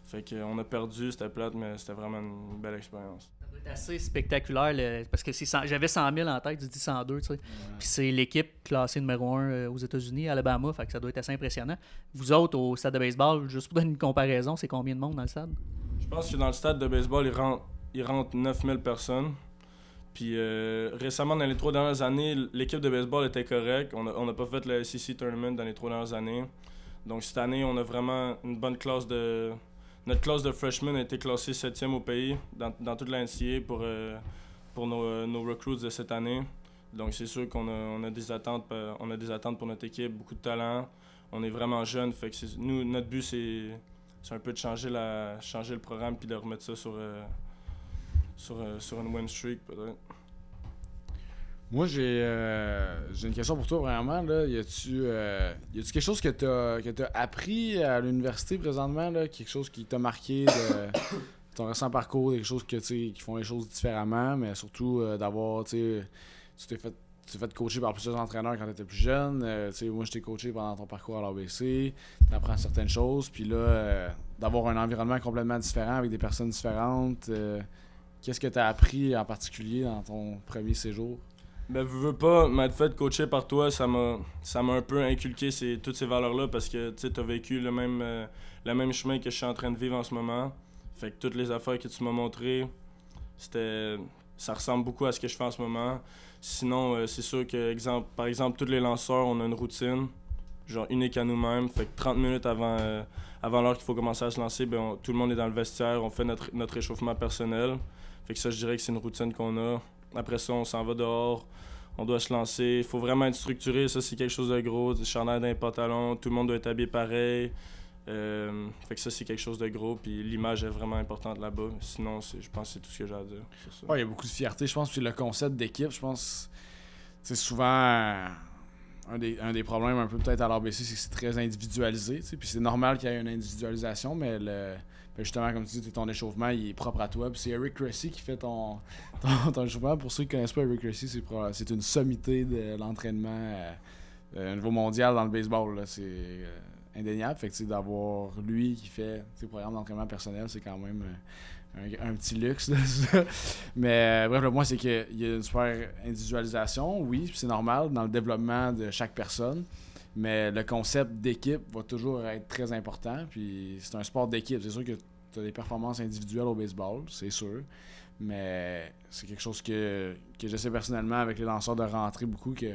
Fait 0.04 0.28
qu'on 0.28 0.58
a 0.58 0.64
perdu, 0.64 1.12
c'était 1.12 1.28
plate, 1.28 1.54
mais 1.54 1.78
c'était 1.78 1.92
vraiment 1.92 2.18
une 2.18 2.60
belle 2.60 2.74
expérience. 2.74 3.30
Ça 3.52 3.58
doit 3.58 3.60
être 3.66 3.72
assez 3.72 3.98
spectaculaire, 3.98 5.04
parce 5.10 5.22
que 5.22 5.30
j'avais 5.64 5.88
100 5.88 6.14
000 6.14 6.28
en 6.28 6.40
tête, 6.40 6.58
tu 6.58 6.66
dis 6.66 6.78
102, 6.78 7.20
tu 7.20 7.26
sais. 7.26 7.36
Puis 7.78 7.86
c'est 7.86 8.10
l'équipe 8.10 8.62
classée 8.64 9.00
numéro 9.00 9.36
1 9.36 9.50
euh, 9.50 9.70
aux 9.70 9.76
États-Unis, 9.76 10.28
Alabama, 10.28 10.72
fait 10.72 10.86
que 10.86 10.92
ça 10.92 11.00
doit 11.00 11.10
être 11.10 11.18
assez 11.18 11.32
impressionnant. 11.32 11.76
Vous 12.14 12.32
autres, 12.32 12.58
au 12.58 12.76
stade 12.76 12.94
de 12.94 12.98
baseball, 12.98 13.48
juste 13.48 13.68
pour 13.68 13.76
donner 13.76 13.90
une 13.90 13.98
comparaison, 13.98 14.56
c'est 14.56 14.68
combien 14.68 14.94
de 14.94 15.00
monde 15.00 15.16
dans 15.16 15.22
le 15.22 15.28
stade? 15.28 15.50
Je 16.00 16.06
pense 16.06 16.30
que 16.30 16.36
dans 16.36 16.46
le 16.46 16.52
stade 16.52 16.78
de 16.78 16.86
baseball, 16.86 17.26
il 17.26 17.32
rentre, 17.32 17.64
il 17.92 18.02
rentre 18.02 18.34
9000 18.34 18.78
personnes. 18.78 19.34
Puis 20.14 20.32
euh, 20.36 20.90
récemment, 21.00 21.36
dans 21.36 21.46
les 21.46 21.56
trois 21.56 21.72
dernières 21.72 22.02
années, 22.02 22.36
l'équipe 22.52 22.80
de 22.80 22.88
baseball 22.88 23.26
était 23.26 23.44
correcte. 23.44 23.92
On 23.94 24.26
n'a 24.26 24.32
pas 24.32 24.46
fait 24.46 24.64
le 24.66 24.82
SEC 24.84 25.16
Tournament 25.16 25.52
dans 25.52 25.64
les 25.64 25.74
trois 25.74 25.90
dernières 25.90 26.12
années. 26.14 26.44
Donc 27.06 27.22
cette 27.22 27.38
année, 27.38 27.64
on 27.64 27.76
a 27.76 27.82
vraiment 27.82 28.36
une 28.44 28.58
bonne 28.58 28.76
classe 28.76 29.06
de. 29.06 29.52
Notre 30.06 30.20
classe 30.20 30.42
de 30.42 30.52
freshmen 30.52 30.96
a 30.96 31.00
été 31.00 31.18
classée 31.18 31.52
septième 31.52 31.94
au 31.94 32.00
pays 32.00 32.36
dans, 32.52 32.74
dans 32.80 32.96
toute 32.96 33.08
la 33.08 33.24
pour, 33.66 33.80
euh, 33.82 34.18
pour 34.74 34.86
nos, 34.86 35.26
nos, 35.26 35.42
recruits 35.42 35.76
de 35.76 35.90
cette 35.90 36.10
année. 36.10 36.42
Donc 36.92 37.14
c'est 37.14 37.26
sûr 37.26 37.48
qu'on 37.48 37.68
a, 37.68 37.70
on 37.70 38.02
a, 38.02 38.10
des 38.10 38.32
attentes, 38.32 38.66
euh, 38.72 38.94
on 39.00 39.10
a 39.10 39.16
des 39.16 39.30
attentes 39.30 39.58
pour 39.58 39.66
notre 39.66 39.84
équipe, 39.84 40.12
beaucoup 40.12 40.34
de 40.34 40.40
talent. 40.40 40.88
On 41.30 41.42
est 41.42 41.50
vraiment 41.50 41.84
jeune. 41.84 42.12
Fait 42.12 42.30
que 42.30 42.36
nous, 42.58 42.84
notre 42.84 43.06
but, 43.06 43.22
c'est 43.22 43.70
c'est 44.22 44.34
un 44.34 44.38
peu 44.38 44.52
de 44.52 44.58
changer, 44.58 44.88
la, 44.88 45.40
changer 45.40 45.74
le 45.74 45.80
programme 45.80 46.16
puis 46.16 46.28
de 46.28 46.34
remettre 46.34 46.62
ça 46.62 46.76
sur, 46.76 46.94
euh, 46.94 47.24
sur, 48.36 48.60
euh, 48.60 48.78
sur 48.78 49.00
une 49.00 49.08
win 49.14 49.28
streak, 49.28 49.64
peut-être. 49.66 49.96
Moi, 51.72 51.86
j'ai 51.86 52.20
euh, 52.22 53.12
j'ai 53.12 53.28
une 53.28 53.34
question 53.34 53.56
pour 53.56 53.66
toi, 53.66 53.80
vraiment. 53.80 54.22
Là. 54.22 54.46
Y 54.46 54.58
a-tu 54.58 55.04
quelque 55.92 56.00
chose 56.00 56.20
que 56.20 56.28
tu 56.28 56.46
as, 57.02 57.10
appris 57.14 57.82
à 57.82 58.00
l'université 58.00 58.58
présentement, 58.58 59.10
là? 59.10 59.26
quelque 59.26 59.50
chose 59.50 59.70
qui 59.70 59.84
t'a 59.84 59.98
marqué 59.98 60.44
de 60.44 60.98
ton 61.56 61.66
récent 61.66 61.90
parcours, 61.90 62.32
quelque 62.32 62.44
chose 62.44 62.62
que, 62.64 62.76
qui 62.76 63.20
font 63.20 63.36
les 63.36 63.44
choses 63.44 63.68
différemment, 63.68 64.36
mais 64.36 64.54
surtout 64.54 65.02
d'avoir, 65.18 65.64
tu 65.64 66.02
t'es 66.68 66.76
fait 66.76 66.94
fait 67.38 67.54
coacher 67.54 67.80
par 67.80 67.92
plusieurs 67.92 68.16
entraîneurs 68.16 68.56
quand 68.58 68.64
tu 68.64 68.70
étais 68.70 68.84
plus 68.84 68.96
jeune. 68.96 69.42
Euh, 69.44 69.72
moi, 69.90 70.04
je 70.04 70.10
t'ai 70.10 70.20
coaché 70.20 70.52
pendant 70.52 70.76
ton 70.76 70.86
parcours 70.86 71.18
à 71.18 71.22
l'ABC. 71.22 71.94
Tu 72.28 72.34
apprends 72.34 72.56
certaines 72.56 72.88
choses. 72.88 73.28
Puis 73.28 73.44
là, 73.44 73.56
euh, 73.56 74.08
d'avoir 74.38 74.68
un 74.68 74.82
environnement 74.82 75.18
complètement 75.20 75.58
différent 75.58 75.96
avec 75.96 76.10
des 76.10 76.18
personnes 76.18 76.50
différentes. 76.50 77.28
Euh, 77.28 77.60
qu'est-ce 78.20 78.40
que 78.40 78.48
tu 78.48 78.58
as 78.58 78.66
appris 78.66 79.16
en 79.16 79.24
particulier 79.24 79.82
dans 79.82 80.02
ton 80.02 80.38
premier 80.46 80.74
séjour? 80.74 81.18
Ben, 81.72 81.86
je 81.86 81.96
veux 81.96 82.12
pas 82.12 82.48
m'être 82.48 82.74
fait 82.74 82.94
coacher 82.94 83.26
par 83.26 83.46
toi, 83.46 83.70
ça 83.70 83.86
m'a 83.86 84.18
ça 84.42 84.62
m'a 84.62 84.74
un 84.74 84.82
peu 84.82 85.02
inculqué 85.02 85.48
toutes 85.82 85.96
ces 85.96 86.06
valeurs-là 86.06 86.46
parce 86.48 86.68
que 86.68 86.90
tu 86.90 87.08
as 87.18 87.22
vécu 87.22 87.60
le 87.60 87.72
même, 87.72 88.28
le 88.64 88.74
même 88.74 88.92
chemin 88.92 89.18
que 89.18 89.30
je 89.30 89.36
suis 89.36 89.46
en 89.46 89.54
train 89.54 89.70
de 89.70 89.78
vivre 89.78 89.96
en 89.96 90.02
ce 90.02 90.12
moment. 90.12 90.52
Fait 90.96 91.10
que 91.10 91.16
toutes 91.16 91.34
les 91.34 91.50
affaires 91.50 91.78
que 91.78 91.88
tu 91.88 92.04
m'as 92.04 92.12
montrées, 92.12 92.68
c'était 93.38 93.96
ça 94.36 94.54
ressemble 94.54 94.84
beaucoup 94.84 95.06
à 95.06 95.12
ce 95.12 95.20
que 95.20 95.28
je 95.28 95.36
fais 95.36 95.44
en 95.44 95.50
ce 95.50 95.62
moment. 95.62 96.00
Sinon, 96.40 96.94
euh, 96.94 97.06
c'est 97.06 97.22
sûr 97.22 97.46
que, 97.46 97.74
par 98.16 98.26
exemple, 98.26 98.58
tous 98.58 98.70
les 98.70 98.80
lanceurs, 98.80 99.26
on 99.26 99.40
a 99.40 99.44
une 99.46 99.54
routine, 99.54 100.08
genre 100.66 100.86
unique 100.90 101.16
à 101.16 101.24
nous-mêmes. 101.24 101.68
Fait 101.68 101.86
que 101.86 101.94
30 101.94 102.16
minutes 102.18 102.46
avant, 102.46 102.76
euh, 102.80 103.02
avant 103.42 103.62
l'heure 103.62 103.76
qu'il 103.76 103.84
faut 103.84 103.94
commencer 103.94 104.24
à 104.24 104.30
se 104.30 104.40
lancer, 104.40 104.66
ben, 104.66 104.98
tout 105.02 105.12
le 105.12 105.18
monde 105.18 105.32
est 105.32 105.36
dans 105.36 105.46
le 105.46 105.52
vestiaire, 105.52 106.02
on 106.02 106.10
fait 106.10 106.24
notre, 106.24 106.50
notre 106.52 106.74
réchauffement 106.74 107.14
personnel. 107.14 107.78
Fait 108.24 108.34
que 108.34 108.40
ça, 108.40 108.50
je 108.50 108.56
dirais 108.56 108.76
que 108.76 108.82
c'est 108.82 108.92
une 108.92 108.98
routine 108.98 109.32
qu'on 109.32 109.56
a. 109.56 109.80
Après 110.14 110.38
ça, 110.38 110.52
on 110.52 110.64
s'en 110.64 110.84
va 110.84 110.94
dehors, 110.94 111.46
on 111.98 112.04
doit 112.04 112.20
se 112.20 112.32
lancer. 112.32 112.78
Il 112.78 112.84
faut 112.84 112.98
vraiment 112.98 113.26
être 113.26 113.34
structuré, 113.34 113.88
ça, 113.88 114.00
c'est 114.00 114.16
quelque 114.16 114.30
chose 114.30 114.50
de 114.50 114.60
gros. 114.60 114.94
Chandail 115.04 115.40
d'un 115.40 115.54
pantalon, 115.54 116.16
tout 116.16 116.28
le 116.28 116.34
monde 116.34 116.48
doit 116.48 116.56
être 116.56 116.66
habillé 116.66 116.86
pareil. 116.86 117.52
Euh, 118.08 118.66
fait 118.88 118.96
que 118.96 119.00
ça, 119.00 119.10
c'est 119.10 119.24
quelque 119.24 119.40
chose 119.40 119.58
de 119.58 119.68
gros, 119.68 119.94
puis 119.94 120.24
l'image 120.24 120.64
est 120.64 120.68
vraiment 120.68 120.96
importante 120.96 121.38
là-bas. 121.38 121.68
Sinon, 121.80 122.20
je 122.20 122.48
pense 122.50 122.68
que 122.68 122.74
c'est 122.74 122.80
tout 122.80 122.90
ce 122.90 122.98
que 122.98 123.06
j'ai 123.06 123.14
à 123.14 123.22
dire 123.22 123.42
il 123.94 123.98
y 123.98 124.02
a 124.02 124.04
beaucoup 124.04 124.26
de 124.26 124.32
fierté, 124.32 124.66
je 124.66 124.74
pense, 124.74 124.90
puis 124.90 125.00
le 125.00 125.12
concept 125.12 125.54
d'équipe, 125.54 125.90
je 125.90 126.00
pense, 126.00 126.50
c'est 127.22 127.36
souvent 127.36 127.64
un 127.64 129.18
des, 129.18 129.38
un 129.38 129.52
des 129.52 129.62
problèmes 129.62 129.98
un 129.98 130.08
peu 130.08 130.18
peut-être 130.18 130.40
à 130.40 130.48
l'RBC, 130.48 130.82
c'est 130.82 130.94
que 130.94 131.00
c'est 131.00 131.10
très 131.10 131.38
individualisé, 131.38 132.20
puis 132.38 132.48
c'est 132.48 132.60
normal 132.60 132.98
qu'il 132.98 133.08
y 133.08 133.12
ait 133.12 133.20
une 133.20 133.28
individualisation, 133.28 134.16
mais 134.16 134.38
le, 134.40 134.74
ben, 135.16 135.24
justement, 135.24 135.52
comme 135.52 135.66
tu 135.66 135.78
dis, 135.78 135.92
ton 135.92 136.08
échauffement, 136.08 136.48
il 136.48 136.70
est 136.70 136.74
propre 136.74 137.00
à 137.02 137.08
toi. 137.08 137.30
Puis 137.30 137.40
c'est 137.40 137.50
Eric 137.50 137.74
Cressy 137.74 138.10
qui 138.10 138.20
fait 138.20 138.38
ton, 138.38 138.78
ton, 139.52 139.64
échauffement. 139.64 139.96
Pour 139.96 140.10
ceux 140.10 140.24
qui 140.24 140.28
ne 140.28 140.40
connaissent 140.40 140.54
pas 140.54 140.62
Eric 140.62 140.80
Cressy, 140.80 141.08
c'est, 141.52 141.70
une 141.70 141.82
sommité 141.82 142.44
de 142.44 142.76
l'entraînement 142.78 143.28
euh, 143.28 143.72
euh, 144.36 144.52
au 144.52 144.56
niveau 144.56 144.70
mondial 144.70 145.14
dans 145.14 145.24
le 145.24 145.30
baseball. 145.30 145.82
C'est 145.84 146.02
euh, 146.02 146.58
indéniable. 146.96 147.38
Fait 147.38 147.50
que 147.50 147.62
d'avoir 147.64 148.30
lui 148.40 148.74
qui 148.74 148.88
fait 148.88 149.22
ses 149.34 149.46
programmes 149.46 149.74
d'entraînement 149.74 150.06
personnel, 150.06 150.48
c'est 150.48 150.60
quand 150.60 150.78
même 150.78 151.04
un, 151.76 152.14
petit 152.14 152.34
luxe. 152.36 152.70
Mais 153.76 154.26
bref, 154.28 154.42
le 154.42 154.50
point, 154.50 154.64
c'est 154.64 154.78
qu'il 154.78 155.06
y 155.12 155.26
a 155.26 155.34
une 155.34 155.42
super 155.42 155.90
individualisation, 156.06 157.00
oui, 157.02 157.30
c'est 157.34 157.46
normal 157.46 157.92
dans 157.92 158.04
le 158.04 158.08
développement 158.08 158.72
de 158.72 158.90
chaque 158.90 159.12
personne. 159.12 159.64
Mais 160.14 160.50
le 160.50 160.62
concept 160.62 161.12
d'équipe 161.12 161.62
va 161.72 161.82
toujours 161.82 162.24
être 162.26 162.46
très 162.48 162.72
important. 162.72 163.24
Puis 163.30 163.78
c'est 163.80 163.96
un 163.96 164.02
sport 164.02 164.28
d'équipe. 164.28 164.62
C'est 164.62 164.70
sûr 164.70 164.84
que 164.84 164.92
tu 165.32 165.40
as 165.40 165.42
des 165.42 165.52
performances 165.52 166.00
individuelles 166.00 166.46
au 166.46 166.54
baseball, 166.54 167.04
c'est 167.08 167.30
sûr. 167.30 167.62
Mais 168.20 168.92
c'est 169.10 169.26
quelque 169.26 169.40
chose 169.40 169.62
que, 169.62 170.14
que 170.38 170.46
j'essaie 170.46 170.70
personnellement 170.70 171.16
avec 171.16 171.38
les 171.38 171.44
lanceurs 171.44 171.76
de 171.76 171.82
rentrer 171.82 172.26
beaucoup 172.26 172.52
que 172.52 172.74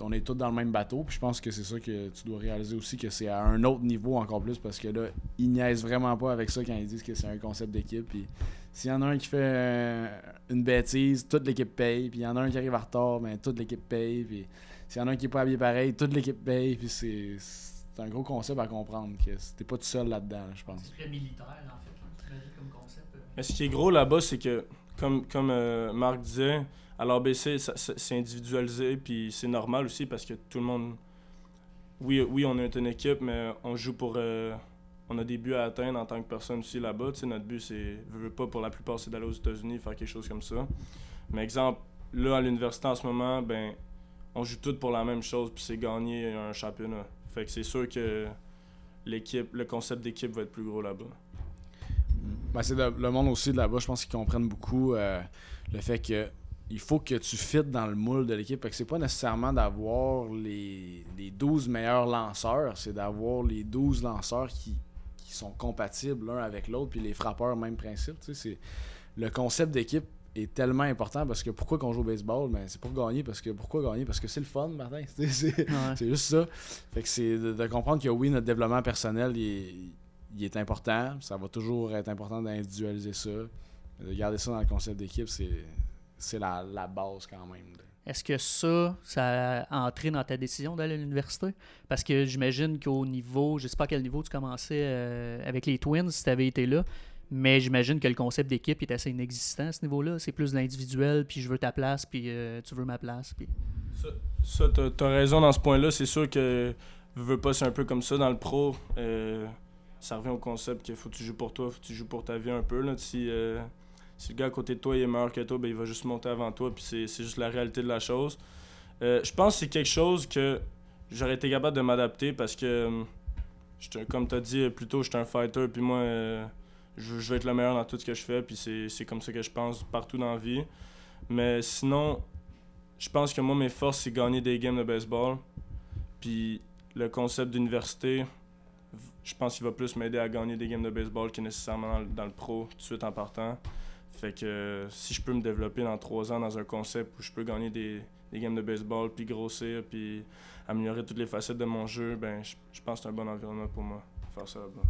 on 0.00 0.12
est 0.12 0.20
tous 0.20 0.34
dans 0.34 0.48
le 0.48 0.54
même 0.54 0.70
bateau. 0.70 1.04
Puis 1.04 1.16
je 1.16 1.20
pense 1.20 1.40
que 1.40 1.50
c'est 1.50 1.64
ça 1.64 1.78
que 1.78 2.08
tu 2.08 2.24
dois 2.26 2.38
réaliser 2.38 2.76
aussi, 2.76 2.96
que 2.96 3.10
c'est 3.10 3.28
à 3.28 3.42
un 3.44 3.62
autre 3.64 3.82
niveau 3.82 4.16
encore 4.16 4.40
plus, 4.40 4.58
parce 4.58 4.78
que 4.78 4.88
là, 4.88 5.08
ils 5.38 5.50
niaisent 5.50 5.82
vraiment 5.82 6.16
pas 6.16 6.32
avec 6.32 6.50
ça 6.50 6.64
quand 6.64 6.74
ils 6.74 6.86
disent 6.86 7.02
que 7.02 7.14
c'est 7.14 7.26
un 7.26 7.38
concept 7.38 7.70
d'équipe. 7.70 8.06
Puis 8.08 8.26
s'il 8.72 8.90
y 8.90 8.92
en 8.92 9.02
a 9.02 9.06
un 9.06 9.18
qui 9.18 9.26
fait 9.26 9.38
euh, 9.40 10.20
une 10.50 10.62
bêtise, 10.62 11.26
toute 11.28 11.46
l'équipe 11.46 11.74
paye. 11.74 12.08
Puis 12.10 12.20
il 12.20 12.22
y 12.22 12.26
en 12.26 12.36
a 12.36 12.40
un 12.40 12.50
qui 12.50 12.58
arrive 12.58 12.74
en 12.74 12.78
retard, 12.78 13.20
mais 13.20 13.36
toute 13.36 13.58
l'équipe 13.58 13.88
paye. 13.88 14.24
Puis 14.24 14.46
s'il 14.88 15.00
y 15.00 15.04
en 15.04 15.08
a 15.08 15.12
un 15.12 15.16
qui 15.16 15.26
est 15.26 15.28
pas 15.28 15.42
habillé 15.42 15.58
pareil, 15.58 15.94
toute 15.94 16.14
l'équipe 16.14 16.42
paye. 16.42 16.76
Puis 16.76 16.88
c'est, 16.88 17.36
un 18.02 18.08
gros 18.08 18.22
concept 18.22 18.58
à 18.58 18.66
comprendre. 18.66 19.16
que 19.18 19.30
T'es 19.56 19.64
pas 19.64 19.76
tout 19.76 19.84
seul 19.84 20.08
là-dedans, 20.08 20.46
je 20.54 20.64
pense. 20.64 20.80
C'est 20.84 21.02
très 21.02 21.10
militaire, 21.10 21.46
en 21.46 21.84
fait, 21.84 22.56
comme 22.56 22.68
concept. 22.70 23.06
Mais 23.36 23.42
ce 23.42 23.52
qui 23.52 23.64
est 23.64 23.68
gros 23.68 23.90
là-bas, 23.90 24.20
c'est 24.20 24.38
que, 24.38 24.66
comme, 24.96 25.26
comme 25.26 25.50
euh, 25.50 25.92
Marc 25.92 26.20
disait, 26.20 26.62
alors, 26.98 27.20
BC, 27.20 27.58
c'est 27.58 28.18
individualisé, 28.18 28.96
puis 28.96 29.30
c'est 29.30 29.46
normal 29.46 29.86
aussi 29.86 30.04
parce 30.04 30.24
que 30.24 30.34
tout 30.34 30.58
le 30.58 30.64
monde. 30.64 30.96
Oui, 32.00 32.20
oui, 32.20 32.44
on 32.44 32.58
est 32.58 32.74
une 32.74 32.88
équipe, 32.88 33.20
mais 33.20 33.52
on 33.62 33.76
joue 33.76 33.92
pour. 33.92 34.14
Euh, 34.16 34.54
on 35.08 35.16
a 35.18 35.24
des 35.24 35.38
buts 35.38 35.54
à 35.54 35.64
atteindre 35.64 35.98
en 35.98 36.06
tant 36.06 36.20
que 36.20 36.28
personne 36.28 36.58
aussi 36.58 36.80
là-bas. 36.80 37.12
notre 37.22 37.44
but, 37.44 37.60
c'est. 37.60 37.98
veux 38.10 38.30
pas, 38.30 38.48
pour 38.48 38.60
la 38.60 38.70
plupart, 38.70 38.98
c'est 38.98 39.10
d'aller 39.10 39.26
aux 39.26 39.32
États-Unis 39.32 39.78
faire 39.78 39.94
quelque 39.94 40.08
chose 40.08 40.28
comme 40.28 40.42
ça. 40.42 40.66
Mais 41.30 41.44
exemple, 41.44 41.80
là, 42.14 42.38
à 42.38 42.40
l'université 42.40 42.88
en 42.88 42.94
ce 42.96 43.06
moment, 43.06 43.42
ben, 43.42 43.74
on 44.38 44.44
joue 44.44 44.56
tous 44.56 44.74
pour 44.74 44.92
la 44.92 45.04
même 45.04 45.22
chose, 45.22 45.50
puis 45.52 45.64
c'est 45.64 45.76
gagner 45.76 46.32
un 46.32 46.52
championnat. 46.52 47.04
Fait 47.34 47.44
que 47.44 47.50
c'est 47.50 47.64
sûr 47.64 47.88
que 47.88 48.26
l'équipe, 49.04 49.52
le 49.52 49.64
concept 49.64 50.02
d'équipe 50.02 50.30
va 50.30 50.42
être 50.42 50.52
plus 50.52 50.62
gros 50.62 50.80
là-bas. 50.80 51.06
Ben, 52.52 52.62
c'est 52.62 52.76
le 52.76 53.10
monde 53.10 53.28
aussi 53.28 53.50
de 53.50 53.56
là-bas, 53.56 53.78
je 53.80 53.86
pense 53.86 54.04
qu'ils 54.04 54.16
comprennent 54.16 54.48
beaucoup 54.48 54.94
euh, 54.94 55.20
le 55.72 55.80
fait 55.80 55.98
que 55.98 56.28
il 56.70 56.78
faut 56.78 56.98
que 56.98 57.14
tu 57.14 57.36
fites 57.36 57.70
dans 57.70 57.86
le 57.86 57.94
moule 57.94 58.26
de 58.26 58.34
l'équipe. 58.34 58.62
Ce 58.62 58.70
c'est 58.70 58.84
pas 58.84 58.98
nécessairement 58.98 59.54
d'avoir 59.54 60.30
les, 60.30 61.04
les 61.16 61.30
12 61.30 61.66
meilleurs 61.66 62.06
lanceurs, 62.06 62.76
c'est 62.76 62.92
d'avoir 62.92 63.42
les 63.42 63.64
12 63.64 64.02
lanceurs 64.02 64.48
qui, 64.48 64.76
sont 65.30 65.52
compatibles 65.52 66.26
l'un 66.26 66.38
avec 66.38 66.68
l'autre, 66.68 66.90
puis 66.90 67.00
les 67.00 67.12
frappeurs, 67.14 67.54
même 67.54 67.76
principe. 67.76 68.16
c'est, 68.32 68.58
le 69.16 69.30
concept 69.30 69.70
d'équipe 69.72 70.04
est 70.34 70.52
tellement 70.52 70.84
important 70.84 71.26
parce 71.26 71.42
que 71.42 71.50
pourquoi 71.50 71.78
qu'on 71.78 71.92
joue 71.92 72.00
au 72.00 72.04
baseball? 72.04 72.50
Ben, 72.50 72.64
c'est 72.66 72.80
pour 72.80 72.92
gagner 72.92 73.22
parce 73.22 73.40
que 73.40 73.50
pourquoi 73.50 73.82
gagner? 73.82 74.04
Parce 74.04 74.20
que 74.20 74.28
c'est 74.28 74.40
le 74.40 74.46
fun 74.46 74.68
Martin. 74.68 75.02
C'est, 75.16 76.08
juste 76.08 76.30
ça. 76.30 76.46
Fait 76.92 77.02
que 77.02 77.08
c'est 77.08 77.38
de, 77.38 77.66
comprendre 77.66 78.02
que 78.02 78.08
oui 78.08 78.30
notre 78.30 78.46
développement 78.46 78.82
personnel 78.82 79.36
il 79.36 79.92
est, 80.40 80.56
important. 80.56 81.16
Ça 81.20 81.36
va 81.36 81.48
toujours 81.48 81.94
être 81.94 82.08
important 82.08 82.42
d'individualiser 82.42 83.12
ça. 83.12 83.30
De 84.00 84.14
garder 84.14 84.38
ça 84.38 84.52
dans 84.52 84.60
le 84.60 84.66
concept 84.66 84.96
d'équipe 84.98 85.28
c'est 85.28 85.64
c'est 86.18 86.38
la, 86.38 86.64
base 86.88 87.26
quand 87.26 87.46
même. 87.46 87.64
est-ce 88.04 88.24
que 88.24 88.36
ça, 88.38 88.96
ça 89.04 89.62
a 89.62 89.86
entré 89.86 90.10
dans 90.10 90.24
ta 90.24 90.36
décision 90.36 90.74
d'aller 90.74 90.94
à 90.94 90.96
l'université? 90.96 91.54
Parce 91.88 92.02
que 92.02 92.24
j'imagine 92.24 92.80
qu'au 92.80 93.06
niveau, 93.06 93.58
je 93.58 93.68
sais 93.68 93.76
pas 93.76 93.84
à 93.84 93.86
quel 93.86 94.02
niveau 94.02 94.22
tu 94.22 94.28
commençais 94.28 94.82
euh, 94.84 95.48
avec 95.48 95.66
les 95.66 95.78
Twins, 95.78 96.10
si 96.10 96.24
tu 96.24 96.30
avais 96.30 96.48
été 96.48 96.66
là, 96.66 96.84
mais 97.30 97.60
j'imagine 97.60 98.00
que 98.00 98.08
le 98.08 98.14
concept 98.14 98.48
d'équipe 98.48 98.82
est 98.82 98.90
assez 98.90 99.10
inexistant 99.10 99.68
à 99.68 99.72
ce 99.72 99.82
niveau-là. 99.82 100.18
C'est 100.18 100.32
plus 100.32 100.54
l'individuel, 100.54 101.26
puis 101.26 101.40
je 101.40 101.48
veux 101.48 101.58
ta 101.58 101.72
place, 101.72 102.06
puis 102.06 102.24
euh, 102.26 102.60
tu 102.62 102.74
veux 102.74 102.84
ma 102.84 102.98
place. 102.98 103.34
Puis... 103.34 103.48
Ça, 103.94 104.08
ça 104.42 104.68
t'as, 104.68 104.90
t'as 104.90 105.08
raison 105.08 105.40
dans 105.40 105.52
ce 105.52 105.60
point-là. 105.60 105.90
C'est 105.90 106.06
sûr 106.06 106.28
que 106.28 106.74
veux, 107.14 107.38
pas, 107.38 107.52
c'est 107.52 107.66
un 107.66 107.70
peu 107.70 107.84
comme 107.84 108.02
ça 108.02 108.16
dans 108.16 108.30
le 108.30 108.38
pro. 108.38 108.76
euh, 108.96 109.46
ça 110.00 110.16
revient 110.16 110.30
au 110.30 110.38
concept 110.38 110.82
qu'il 110.84 110.94
faut 110.94 111.08
que 111.08 111.16
tu 111.16 111.24
joues 111.24 111.34
pour 111.34 111.52
toi, 111.52 111.70
faut 111.70 111.80
que 111.80 111.84
tu 111.84 111.92
joues 111.92 112.06
pour 112.06 112.24
ta 112.24 112.38
vie 112.38 112.50
un 112.50 112.62
peu. 112.62 112.80
Là. 112.80 112.94
Si, 112.96 113.28
euh, 113.28 113.60
si 114.16 114.30
le 114.30 114.36
gars 114.36 114.46
à 114.46 114.50
côté 114.50 114.76
de 114.76 114.80
toi 114.80 114.96
il 114.96 115.02
est 115.02 115.06
meilleur 115.06 115.32
que 115.32 115.40
toi, 115.40 115.58
ben, 115.58 115.68
il 115.68 115.74
va 115.74 115.84
juste 115.84 116.04
monter 116.04 116.28
avant 116.28 116.52
toi, 116.52 116.72
puis 116.72 116.84
c'est, 116.84 117.06
juste 117.06 117.36
la 117.36 117.48
réalité 117.48 117.82
de 117.82 117.88
la 117.88 117.98
chose. 117.98 118.38
Je 119.00 119.32
pense 119.34 119.54
que 119.54 119.60
c'est 119.60 119.68
quelque 119.68 119.88
chose 119.88 120.26
que 120.26 120.60
j'aurais 121.10 121.34
été 121.34 121.50
capable 121.50 121.76
de 121.76 121.82
m'adapter 121.82 122.32
parce 122.32 122.54
que, 122.54 123.02
j'étais- 123.80 124.06
comme 124.06 124.28
tu 124.28 124.36
as 124.36 124.40
dit 124.40 124.70
plus 124.70 124.86
tôt, 124.86 125.02
je 125.02 125.10
suis 125.10 125.18
un 125.18 125.24
fighter, 125.24 125.66
puis 125.66 125.82
moi, 125.82 126.04
je, 126.98 127.18
je 127.20 127.30
veux 127.30 127.36
être 127.36 127.44
le 127.44 127.54
meilleur 127.54 127.74
dans 127.74 127.84
tout 127.84 127.98
ce 127.98 128.04
que 128.04 128.14
je 128.14 128.22
fais, 128.22 128.42
puis 128.42 128.56
c'est, 128.56 129.04
comme 129.04 129.20
ça 129.20 129.32
que 129.32 129.42
je 129.42 129.50
pense 129.50 129.82
partout 129.84 130.18
dans 130.18 130.32
la 130.32 130.38
vie. 130.38 130.62
Mais 131.28 131.62
sinon, 131.62 132.22
je 132.98 133.08
pense 133.08 133.32
que 133.32 133.40
moi, 133.40 133.54
mes 133.54 133.68
forces, 133.68 134.00
c'est 134.00 134.12
gagner 134.12 134.40
des 134.40 134.58
games 134.58 134.76
de 134.76 134.82
baseball. 134.82 135.38
Puis 136.20 136.60
le 136.94 137.08
concept 137.08 137.50
d'université, 137.52 138.26
je 139.22 139.34
pense 139.34 139.56
qu'il 139.56 139.64
va 139.64 139.72
plus 139.72 139.94
m'aider 139.96 140.18
à 140.18 140.28
gagner 140.28 140.56
des 140.56 140.66
games 140.68 140.82
de 140.82 140.90
baseball 140.90 141.30
que 141.30 141.40
nécessairement 141.40 142.00
dans, 142.02 142.24
le- 142.24 142.30
pro 142.30 142.66
tout 142.70 142.76
de 142.76 142.82
suite 142.82 143.04
en 143.04 143.12
partant. 143.12 143.58
Fait 144.10 144.32
que 144.36 144.86
si 144.90 145.14
je 145.14 145.22
peux 145.22 145.32
me 145.32 145.42
développer 145.42 145.84
dans 145.84 145.96
trois 145.98 146.32
ans 146.32 146.40
dans 146.40 146.58
un 146.58 146.64
concept 146.64 147.16
où 147.18 147.22
je 147.22 147.30
peux 147.30 147.44
gagner 147.44 147.70
des, 147.70 148.00
des 148.32 148.40
games 148.40 148.54
de 148.54 148.62
baseball, 148.62 149.10
puis 149.14 149.24
grossir, 149.24 149.82
puis 149.88 150.24
améliorer 150.66 151.04
toutes 151.04 151.18
les 151.18 151.26
facettes 151.26 151.58
de 151.58 151.64
mon 151.64 151.86
jeu, 151.86 152.16
ben 152.16 152.42
je, 152.42 152.56
je 152.72 152.80
pense 152.82 152.98
que 152.98 153.02
c'est 153.04 153.08
un 153.10 153.12
bon 153.12 153.28
environnement 153.28 153.68
pour 153.68 153.82
moi, 153.82 154.02
faire 154.34 154.48
ça 154.48 154.58
là-bas. 154.60 154.82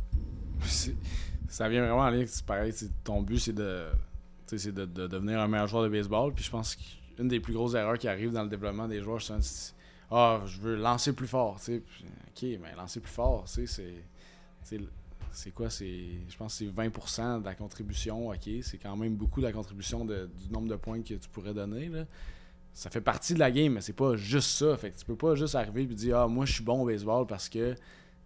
Ça 1.48 1.68
vient 1.68 1.80
vraiment 1.80 2.02
en 2.02 2.10
lien. 2.10 2.24
C'est 2.26 2.44
pareil, 2.44 2.72
ton 3.02 3.22
but, 3.22 3.38
c'est 3.38 3.52
de, 3.54 3.86
c'est 4.46 4.72
de, 4.72 4.84
de 4.84 5.06
devenir 5.06 5.40
un 5.40 5.48
meilleur 5.48 5.66
joueur 5.66 5.82
de 5.84 5.88
baseball. 5.88 6.32
Puis 6.34 6.44
je 6.44 6.50
pense 6.50 6.76
qu'une 6.76 7.26
des 7.28 7.40
plus 7.40 7.52
grosses 7.54 7.74
erreurs 7.74 7.98
qui 7.98 8.06
arrivent 8.08 8.32
dans 8.32 8.42
le 8.44 8.48
développement 8.48 8.86
des 8.86 9.00
joueurs, 9.02 9.20
c'est 9.22 9.74
Ah, 10.10 10.42
je 10.46 10.60
veux 10.60 10.76
lancer 10.76 11.12
plus 11.14 11.26
fort. 11.26 11.58
ok, 11.68 12.42
mais 12.42 12.74
lancer 12.76 13.00
plus 13.00 13.10
fort, 13.12 13.44
c'est. 13.46 13.66
C'est 15.32 15.50
quoi 15.52 15.70
C'est. 15.70 15.86
Je 16.28 16.36
pense 16.36 16.58
que 16.58 16.64
c'est 16.64 16.70
20% 16.72 17.40
de 17.40 17.44
la 17.44 17.54
contribution, 17.54 18.28
ok. 18.30 18.48
C'est 18.62 18.78
quand 18.78 18.96
même 18.96 19.14
beaucoup 19.16 19.40
de 19.40 19.46
la 19.46 19.52
contribution 19.52 20.04
de- 20.04 20.28
du 20.44 20.50
nombre 20.52 20.68
de 20.68 20.76
points 20.76 21.00
que 21.02 21.14
tu 21.14 21.28
pourrais 21.30 21.54
donner. 21.54 21.88
Là. 21.88 22.04
Ça 22.72 22.90
fait 22.90 23.00
partie 23.00 23.34
de 23.34 23.38
la 23.38 23.50
game, 23.50 23.72
mais 23.74 23.80
c'est 23.80 23.92
pas 23.92 24.16
juste 24.16 24.50
ça. 24.50 24.76
Fait 24.76 24.90
que 24.90 24.98
tu 24.98 25.04
peux 25.04 25.16
pas 25.16 25.34
juste 25.34 25.54
arriver 25.54 25.82
et 25.82 25.86
dire 25.86 26.18
Ah, 26.18 26.28
moi 26.28 26.44
je 26.44 26.52
suis 26.54 26.64
bon 26.64 26.82
au 26.82 26.86
baseball 26.86 27.26
parce 27.26 27.48
que 27.48 27.74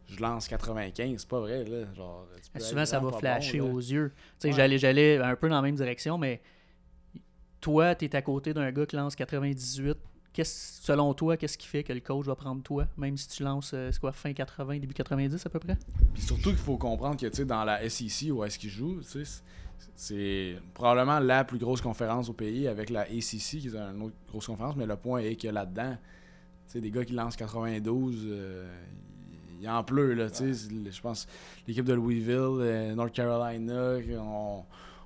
je 0.09 0.21
lance 0.21 0.49
95. 0.49 1.21
C'est 1.21 1.29
pas 1.29 1.41
vrai, 1.41 1.65
là. 1.65 1.93
Genre, 1.95 2.27
être 2.37 2.63
Souvent, 2.63 2.85
ça 2.85 3.01
va 3.01 3.13
flasher 3.13 3.61
bon, 3.61 3.75
aux 3.75 3.79
yeux. 3.81 4.13
Ouais. 4.45 4.53
j'allais, 4.53 4.79
j'allais 4.79 5.19
un 5.19 5.37
peu 5.37 5.49
dans 5.49 5.57
la 5.57 5.63
même 5.63 5.75
direction, 5.75 6.19
mais 6.19 6.41
toi, 7.61 7.95
tu 7.95 8.05
es 8.05 8.17
à 8.17 8.23
côté 8.23 8.53
d'un 8.53 8.71
gars 8.73 8.87
qui 8.87 8.97
lance 8.97 9.15
98. 9.17 9.97
Qu'est-ce, 10.33 10.83
selon 10.83 11.13
toi, 11.13 11.37
qu'est-ce 11.37 11.59
qui 11.59 11.69
fait 11.69 11.85
que 11.85 11.93
le 11.93 12.01
coach 12.01 12.25
va 12.25 12.35
prendre 12.35 12.63
toi, 12.63 12.87
même 12.97 13.17
si 13.19 13.29
tu 13.29 13.43
lances, 13.43 13.73
euh, 13.75 13.91
quoi, 14.01 14.13
fin 14.13 14.33
80, 14.33 14.79
début 14.79 14.95
90 14.95 15.45
à 15.45 15.51
peu 15.51 15.59
près? 15.59 15.77
Puis 16.15 16.23
surtout 16.23 16.49
qu'il 16.51 16.59
faut 16.59 16.79
comprendre 16.79 17.19
que 17.21 17.27
tu 17.27 17.37
sais, 17.37 17.45
dans 17.45 17.65
la 17.65 17.87
SEC 17.89 18.31
où 18.33 18.43
est-ce 18.43 18.59
qu'ils 18.59 18.71
jouent, 18.71 19.01
tu 19.03 19.25
sais, 19.27 19.43
c'est- 19.95 20.57
probablement 20.73 21.19
la 21.21 21.45
plus 21.45 21.59
grosse 21.59 21.83
conférence 21.83 22.31
au 22.31 22.33
pays 22.33 22.67
avec 22.67 22.89
la 22.89 23.03
ACC 23.03 23.59
qui 23.61 23.69
est 23.69 23.77
une 23.77 24.03
autre 24.03 24.15
grosse 24.27 24.47
conférence, 24.47 24.75
mais 24.75 24.87
le 24.87 24.97
point 24.97 25.21
est 25.21 25.37
que 25.37 25.49
là-dedans, 25.49 25.97
des 26.75 26.91
gars 26.91 27.05
qui 27.05 27.13
lancent 27.13 27.37
92, 27.37 28.25
euh, 28.27 28.67
il 29.63 29.69
en 29.69 29.85
pleut, 29.85 30.15
là, 30.15 30.29
tu 30.29 30.55
sais. 30.55 30.69
Je 30.91 31.01
pense 31.01 31.27
l'équipe 31.67 31.85
de 31.85 31.95
Louisville, 31.95 32.59
euh, 32.61 32.95
North 32.95 33.13
Carolina, 33.13 33.97
on, 34.19 34.65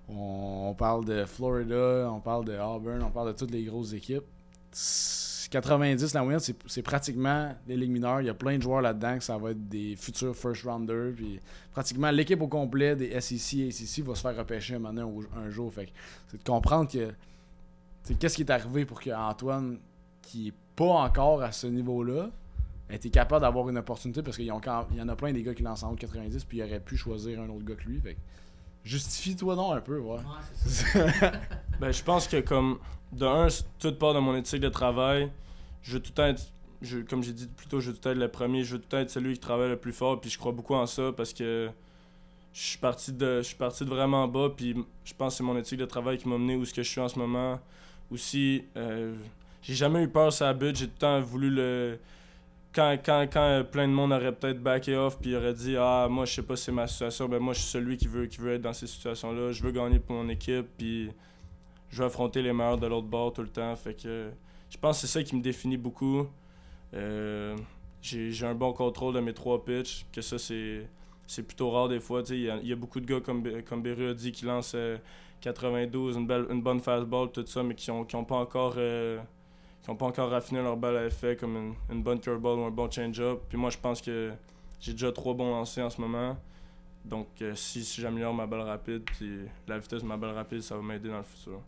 on, 0.09 0.75
parle 0.75 1.05
de 1.05 1.25
Florida, 1.27 2.11
on 2.11 2.21
parle 2.21 2.47
de 2.47 2.57
Auburn, 2.59 3.03
on 3.03 3.11
parle 3.11 3.29
de 3.29 3.39
toutes 3.39 3.51
les 3.51 3.65
grosses 3.65 3.93
équipes. 3.93 4.25
90, 5.51 6.15
la 6.15 6.23
moyenne, 6.23 6.41
c'est 6.67 6.83
pratiquement 6.83 7.55
les 7.67 7.77
ligues 7.77 7.91
mineures. 7.91 8.21
Il 8.21 8.27
y 8.27 8.31
a 8.31 8.35
plein 8.35 8.57
de 8.57 8.63
joueurs 8.63 8.81
là-dedans 8.81 9.19
que 9.19 9.25
ça 9.25 9.39
va 9.39 9.51
être 9.51 9.69
des 9.69 9.95
futurs 9.97 10.35
first 10.35 10.65
rounders. 10.65 11.13
Puis 11.15 11.41
pratiquement 11.73 12.11
l'équipe 12.11 12.41
au 12.41 12.49
complet 12.49 12.97
des 12.97 13.21
SEC 13.21 13.61
et 13.61 13.69
ACC 13.69 14.05
va 14.05 14.15
se 14.15 14.23
faire 14.23 14.37
repêcher 14.37 14.75
un, 14.75 14.85
un, 14.85 14.99
un 14.99 15.51
jour. 15.51 15.73
Fait 15.73 15.93
c'est 16.29 16.39
de 16.39 16.43
comprendre 16.43 16.91
que 16.91 17.13
qu'est-ce 18.15 18.37
qui 18.37 18.43
est 18.43 18.51
arrivé 18.51 18.85
pour 18.85 19.01
que 19.01 19.11
Antoine, 19.11 19.79
qui 20.23 20.49
est 20.49 20.55
pas 20.75 20.85
encore 20.85 21.43
à 21.43 21.53
ce 21.53 21.67
niveau-là, 21.67 22.31
été 22.95 23.11
capable 23.11 23.43
d'avoir 23.43 23.69
une 23.69 23.79
opportunité 23.79 24.23
parce 24.23 24.37
qu'il 24.37 24.47
y 24.47 24.51
en 24.53 24.61
a 24.61 25.17
plein 25.17 25.33
des 25.33 25.43
gars 25.43 25.55
qui 25.55 25.63
lancent 25.63 25.83
en 25.83 25.91
haut 25.91 25.95
de 25.97 26.01
90 26.01 26.45
puis 26.45 26.59
il 26.59 26.63
aurait 26.63 26.81
pu 26.81 26.97
choisir 26.97 27.41
un 27.41 27.49
autre 27.49 27.65
gars 27.65 27.75
que 27.75 27.85
lui. 27.85 28.01
Fait 28.01 28.17
justifie-toi 28.85 29.57
donc 29.57 29.75
un 29.77 29.81
peu, 29.81 29.99
ouais. 29.99 30.19
Ben, 31.81 31.93
je 31.93 32.03
pense 32.03 32.29
que 32.29 32.41
comme 32.41 32.79
de 33.13 33.27
un, 33.27 33.49
toute 33.79 33.99
part 33.99 34.15
de 34.15 34.19
mon 34.21 34.37
éthique 34.37 34.61
de 34.61 34.69
travail, 34.69 35.31
je 35.83 35.93
veux 35.95 36.01
tout 36.01 36.11
le 36.11 36.15
temps 36.15 36.27
être, 36.27 36.43
je- 36.83 36.99
comme 36.99 37.23
j'ai 37.23 37.33
dit 37.33 37.49
plus 37.49 37.67
tôt, 37.67 37.81
je 37.81 37.89
veux 37.91 37.93
tout 37.93 37.99
le 37.99 38.03
temps 38.03 38.11
être 38.11 38.19
le 38.19 38.29
premier, 38.31 38.63
je 38.65 38.73
veux 38.73 38.79
tout 38.79 38.85
le 38.87 38.91
temps 38.91 38.99
être 38.99 39.11
celui 39.11 39.35
qui 39.35 39.41
travaille 39.41 39.69
le 39.71 39.77
plus 39.77 39.93
fort, 39.93 40.21
puis 40.21 40.31
je 40.31 40.39
crois 40.39 40.53
beaucoup 40.53 40.75
en 40.75 40.87
ça 40.87 41.11
parce 41.17 41.33
que 41.33 41.69
je 42.53 42.61
suis 42.63 42.79
parti 42.79 43.13
de, 43.13 43.39
je 43.39 43.43
suis 43.49 43.57
parti 43.57 43.85
de 43.85 43.91
vraiment 43.91 44.27
bas, 44.29 44.49
puis 44.57 44.75
je 45.05 45.13
pense 45.15 45.35
que 45.35 45.39
c'est 45.39 45.43
mon 45.45 45.57
éthique 45.59 45.79
de 45.79 45.85
travail 45.85 46.17
qui 46.19 46.29
m'a 46.29 46.39
mené 46.39 46.57
où 46.57 46.65
ce 46.65 46.73
que 46.73 46.83
je 46.83 46.89
suis 46.89 47.01
en 47.01 47.09
ce 47.09 47.19
moment. 47.19 47.61
Aussi, 48.11 48.65
euh, 48.77 49.15
j'ai 49.63 49.75
jamais 49.75 50.03
eu 50.05 50.09
peur 50.09 50.33
sur 50.33 50.47
la 50.47 50.55
butte, 50.55 50.77
j'ai 50.77 50.87
tout 50.87 50.93
le 50.95 50.99
temps 51.01 51.21
voulu 51.21 51.51
le 51.51 51.99
quand, 52.77 52.97
quand, 53.05 53.27
quand 53.33 53.41
euh, 53.43 53.65
plein 53.65 53.89
de 53.89 53.93
monde 53.95 54.13
aurait 54.13 54.33
peut-être 54.35 54.63
backé 54.63 54.97
off 54.97 55.19
puis 55.21 55.35
aurait 55.37 55.55
dit 55.55 55.77
Ah, 55.79 56.09
moi, 56.11 56.27
je 56.27 56.35
sais 56.35 56.43
pas 56.43 56.57
c'est 56.57 56.73
ma 56.73 56.87
situation, 56.87 57.29
ben 57.29 57.39
moi, 57.41 57.55
je 57.55 57.61
suis 57.61 57.71
celui 57.71 57.97
qui 57.97 58.09
veut, 58.09 58.27
qui 58.27 58.39
veut 58.39 58.55
être 58.55 58.63
dans 58.63 58.75
ces 58.75 58.87
situations-là. 58.87 59.53
Je 59.53 59.63
veux 59.65 59.73
gagner 59.73 59.99
pour 59.99 60.17
mon 60.17 60.29
équipe, 60.29 60.67
puis 60.79 61.11
je 61.91 61.99
veux 61.99 62.07
affronter 62.07 62.43
les 62.43 62.53
meilleurs 62.53 62.79
de 62.79 62.87
l'autre 62.87 63.09
bord 63.09 63.33
tout 63.33 63.43
le 63.43 63.49
temps. 63.49 63.75
Fait 63.77 63.95
que 63.95 64.31
je 64.71 64.79
pense 64.79 65.01
que 65.01 65.07
c'est 65.07 65.19
ça 65.21 65.25
qui 65.25 65.37
me 65.37 65.43
définit 65.43 65.79
beaucoup. 65.79 66.27
Euh, 66.95 67.57
j'ai 68.03 68.47
un 68.47 68.55
bon 68.55 68.73
contrôle 68.73 69.15
de 69.15 69.21
mes 69.21 69.35
trois 69.35 69.65
pitches, 69.65 70.07
que 70.13 70.21
ça, 70.23 70.39
c'est 70.39 70.89
c'est 71.27 71.43
plutôt 71.45 71.71
rare 71.71 71.89
des 71.89 72.01
fois. 72.01 72.23
Il 72.31 72.41
y, 72.41 72.73
a- 72.73 72.77
beaucoup 72.77 73.01
de 73.01 73.07
gars, 73.07 73.21
comme, 73.21 73.43
comme 73.65 73.83
Beru 73.83 74.11
a 74.11 74.15
dit, 74.15 74.33
qui 74.33 74.45
lancent 74.45 74.75
euh, 74.77 74.97
92, 75.41 76.17
une, 76.17 76.27
belle, 76.27 76.47
une 76.51 76.63
bonne 76.63 76.81
fastball, 76.81 77.31
tout 77.33 77.45
ça, 77.47 77.63
mais 77.65 77.75
qui 77.75 77.91
n'ont 77.91 78.05
qui 78.05 78.15
ont 78.17 78.25
pas 78.25 78.37
encore. 78.37 78.75
euh, 78.79 79.19
qui 79.87 79.91
ont 79.93 79.95
pas 79.95 80.07
encore 80.07 80.31
raffiné 80.31 80.61
leur 80.61 80.77
balle 80.77 80.97
à 80.97 81.07
effet 81.07 81.37
comme 81.37 81.57
une, 81.57 81.75
une 81.95 82.03
bonne 82.03 82.19
curveball 82.19 82.59
ou 82.59 82.65
un 82.65 82.73
bon 82.73 82.91
change-up. 82.91 83.43
Puis 83.49 83.57
moi, 83.57 83.71
je 83.71 83.79
pense 83.79 84.03
que 84.03 84.33
j'ai 84.81 84.91
déjà 84.91 85.13
trois 85.13 85.33
bons 85.33 85.49
lancers 85.49 85.87
en 85.87 85.91
ce 85.91 86.01
moment. 86.01 86.37
Donc, 87.05 87.29
euh, 87.41 87.55
si, 87.55 87.85
si 87.85 88.01
j'améliore 88.01 88.35
ma 88.35 88.49
balle 88.49 88.63
rapide, 88.63 89.05
puis 89.05 89.43
la 89.69 89.79
vitesse 89.79 90.03
de 90.03 90.09
ma 90.09 90.17
balle 90.17 90.35
rapide, 90.35 90.61
ça 90.61 90.75
va 90.75 90.83
m'aider 90.83 91.09
dans 91.09 91.19
le 91.19 91.23
futur. 91.23 91.61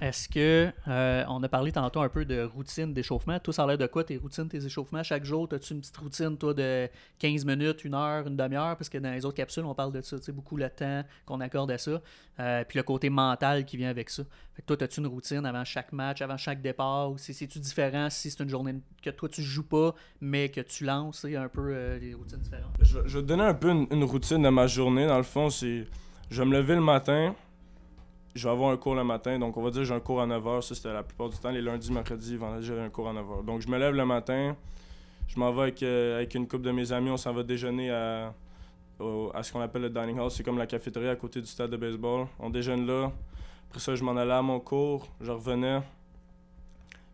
Est-ce 0.00 0.28
que, 0.28 0.72
euh, 0.88 1.24
on 1.28 1.42
a 1.42 1.48
parlé 1.48 1.70
tantôt 1.70 2.00
un 2.00 2.08
peu 2.08 2.24
de 2.24 2.42
routine 2.42 2.92
d'échauffement. 2.92 3.38
Toi, 3.38 3.54
ça 3.54 3.62
a 3.62 3.66
l'air 3.68 3.78
de 3.78 3.86
quoi 3.86 4.02
tes 4.04 4.16
routines, 4.16 4.48
tes 4.48 4.64
échauffements? 4.64 5.02
Chaque 5.02 5.24
jour, 5.24 5.48
as-tu 5.52 5.72
une 5.72 5.80
petite 5.80 5.96
routine, 5.96 6.36
toi, 6.36 6.52
de 6.52 6.88
15 7.20 7.44
minutes, 7.44 7.84
une 7.84 7.94
heure, 7.94 8.26
une 8.26 8.36
demi-heure? 8.36 8.76
Parce 8.76 8.88
que 8.88 8.98
dans 8.98 9.12
les 9.12 9.24
autres 9.24 9.36
capsules, 9.36 9.64
on 9.64 9.74
parle 9.74 9.92
de 9.92 10.00
ça, 10.02 10.18
tu 10.18 10.24
sais, 10.24 10.32
beaucoup 10.32 10.56
le 10.56 10.68
temps 10.68 11.04
qu'on 11.24 11.40
accorde 11.40 11.70
à 11.70 11.78
ça. 11.78 12.02
Euh, 12.40 12.64
puis 12.68 12.76
le 12.78 12.82
côté 12.82 13.08
mental 13.08 13.64
qui 13.64 13.76
vient 13.76 13.88
avec 13.88 14.10
ça. 14.10 14.24
Fait 14.54 14.62
que 14.62 14.66
toi, 14.66 14.82
as-tu 14.82 15.00
une 15.00 15.06
routine 15.06 15.46
avant 15.46 15.64
chaque 15.64 15.92
match, 15.92 16.20
avant 16.22 16.36
chaque 16.36 16.60
départ? 16.60 17.12
Ou 17.12 17.18
c'est-tu 17.18 17.60
différent 17.60 18.10
si 18.10 18.30
c'est 18.30 18.42
une 18.42 18.48
journée 18.48 18.74
que 19.00 19.10
toi, 19.10 19.28
tu 19.28 19.42
joues 19.42 19.66
pas, 19.68 19.94
mais 20.20 20.48
que 20.48 20.60
tu 20.60 20.84
lances? 20.84 21.24
Un 21.24 21.48
peu 21.48 21.72
euh, 21.72 22.00
des 22.00 22.14
routines 22.14 22.38
différentes? 22.38 22.74
Je, 22.80 22.98
vais- 22.98 23.22
te 23.22 23.26
donner 23.26 23.44
un 23.44 23.54
peu 23.54 23.70
une, 23.70 24.04
routine 24.04 24.42
de 24.42 24.48
ma 24.48 24.66
journée. 24.66 25.06
Dans 25.06 25.16
le 25.16 25.22
fond, 25.22 25.50
c'est. 25.50 25.86
Je 26.30 26.42
me 26.42 26.52
lever 26.52 26.74
le 26.74 26.80
matin. 26.80 27.34
Je 28.34 28.48
vais 28.48 28.52
avoir 28.52 28.72
un 28.72 28.76
cours 28.76 28.94
le 28.96 29.04
matin. 29.04 29.38
Donc, 29.38 29.56
on 29.56 29.62
va 29.62 29.70
dire 29.70 29.82
que 29.82 29.86
j'ai 29.86 29.94
un 29.94 30.00
cours 30.00 30.20
à 30.20 30.26
9h. 30.26 30.62
Ça, 30.62 30.74
c'était 30.74 30.92
la 30.92 31.02
plupart 31.04 31.28
du 31.28 31.36
temps. 31.38 31.50
Les 31.50 31.62
lundis, 31.62 31.92
mercredis, 31.92 32.36
vendredis, 32.36 32.66
j'avais 32.66 32.80
un 32.82 32.90
cours 32.90 33.08
à 33.08 33.12
9h. 33.12 33.44
Donc, 33.44 33.60
je 33.60 33.68
me 33.68 33.78
lève 33.78 33.94
le 33.94 34.04
matin. 34.04 34.56
Je 35.28 35.38
m'en 35.38 35.52
vais 35.52 35.62
avec, 35.62 35.82
euh, 35.84 36.16
avec 36.16 36.34
une 36.34 36.46
couple 36.48 36.64
de 36.64 36.72
mes 36.72 36.90
amis. 36.92 37.10
On 37.10 37.16
s'en 37.16 37.32
va 37.32 37.42
déjeuner 37.44 37.90
à, 37.92 38.34
au- 38.98 39.30
à 39.34 39.42
ce 39.44 39.52
qu'on 39.52 39.60
appelle 39.60 39.82
le 39.82 39.90
dining 39.90 40.18
hall. 40.18 40.30
C'est 40.30 40.42
comme 40.42 40.58
la 40.58 40.66
cafétéria 40.66 41.12
à 41.12 41.16
côté 41.16 41.40
du 41.40 41.46
stade 41.46 41.70
de 41.70 41.76
baseball. 41.76 42.26
On 42.40 42.50
déjeune 42.50 42.86
là. 42.86 43.12
Après 43.70 43.78
ça, 43.80 43.94
je 43.94 44.02
m'en 44.02 44.16
allais 44.16 44.32
à 44.32 44.42
mon 44.42 44.58
cours. 44.58 45.06
Je 45.20 45.30
revenais. 45.30 45.80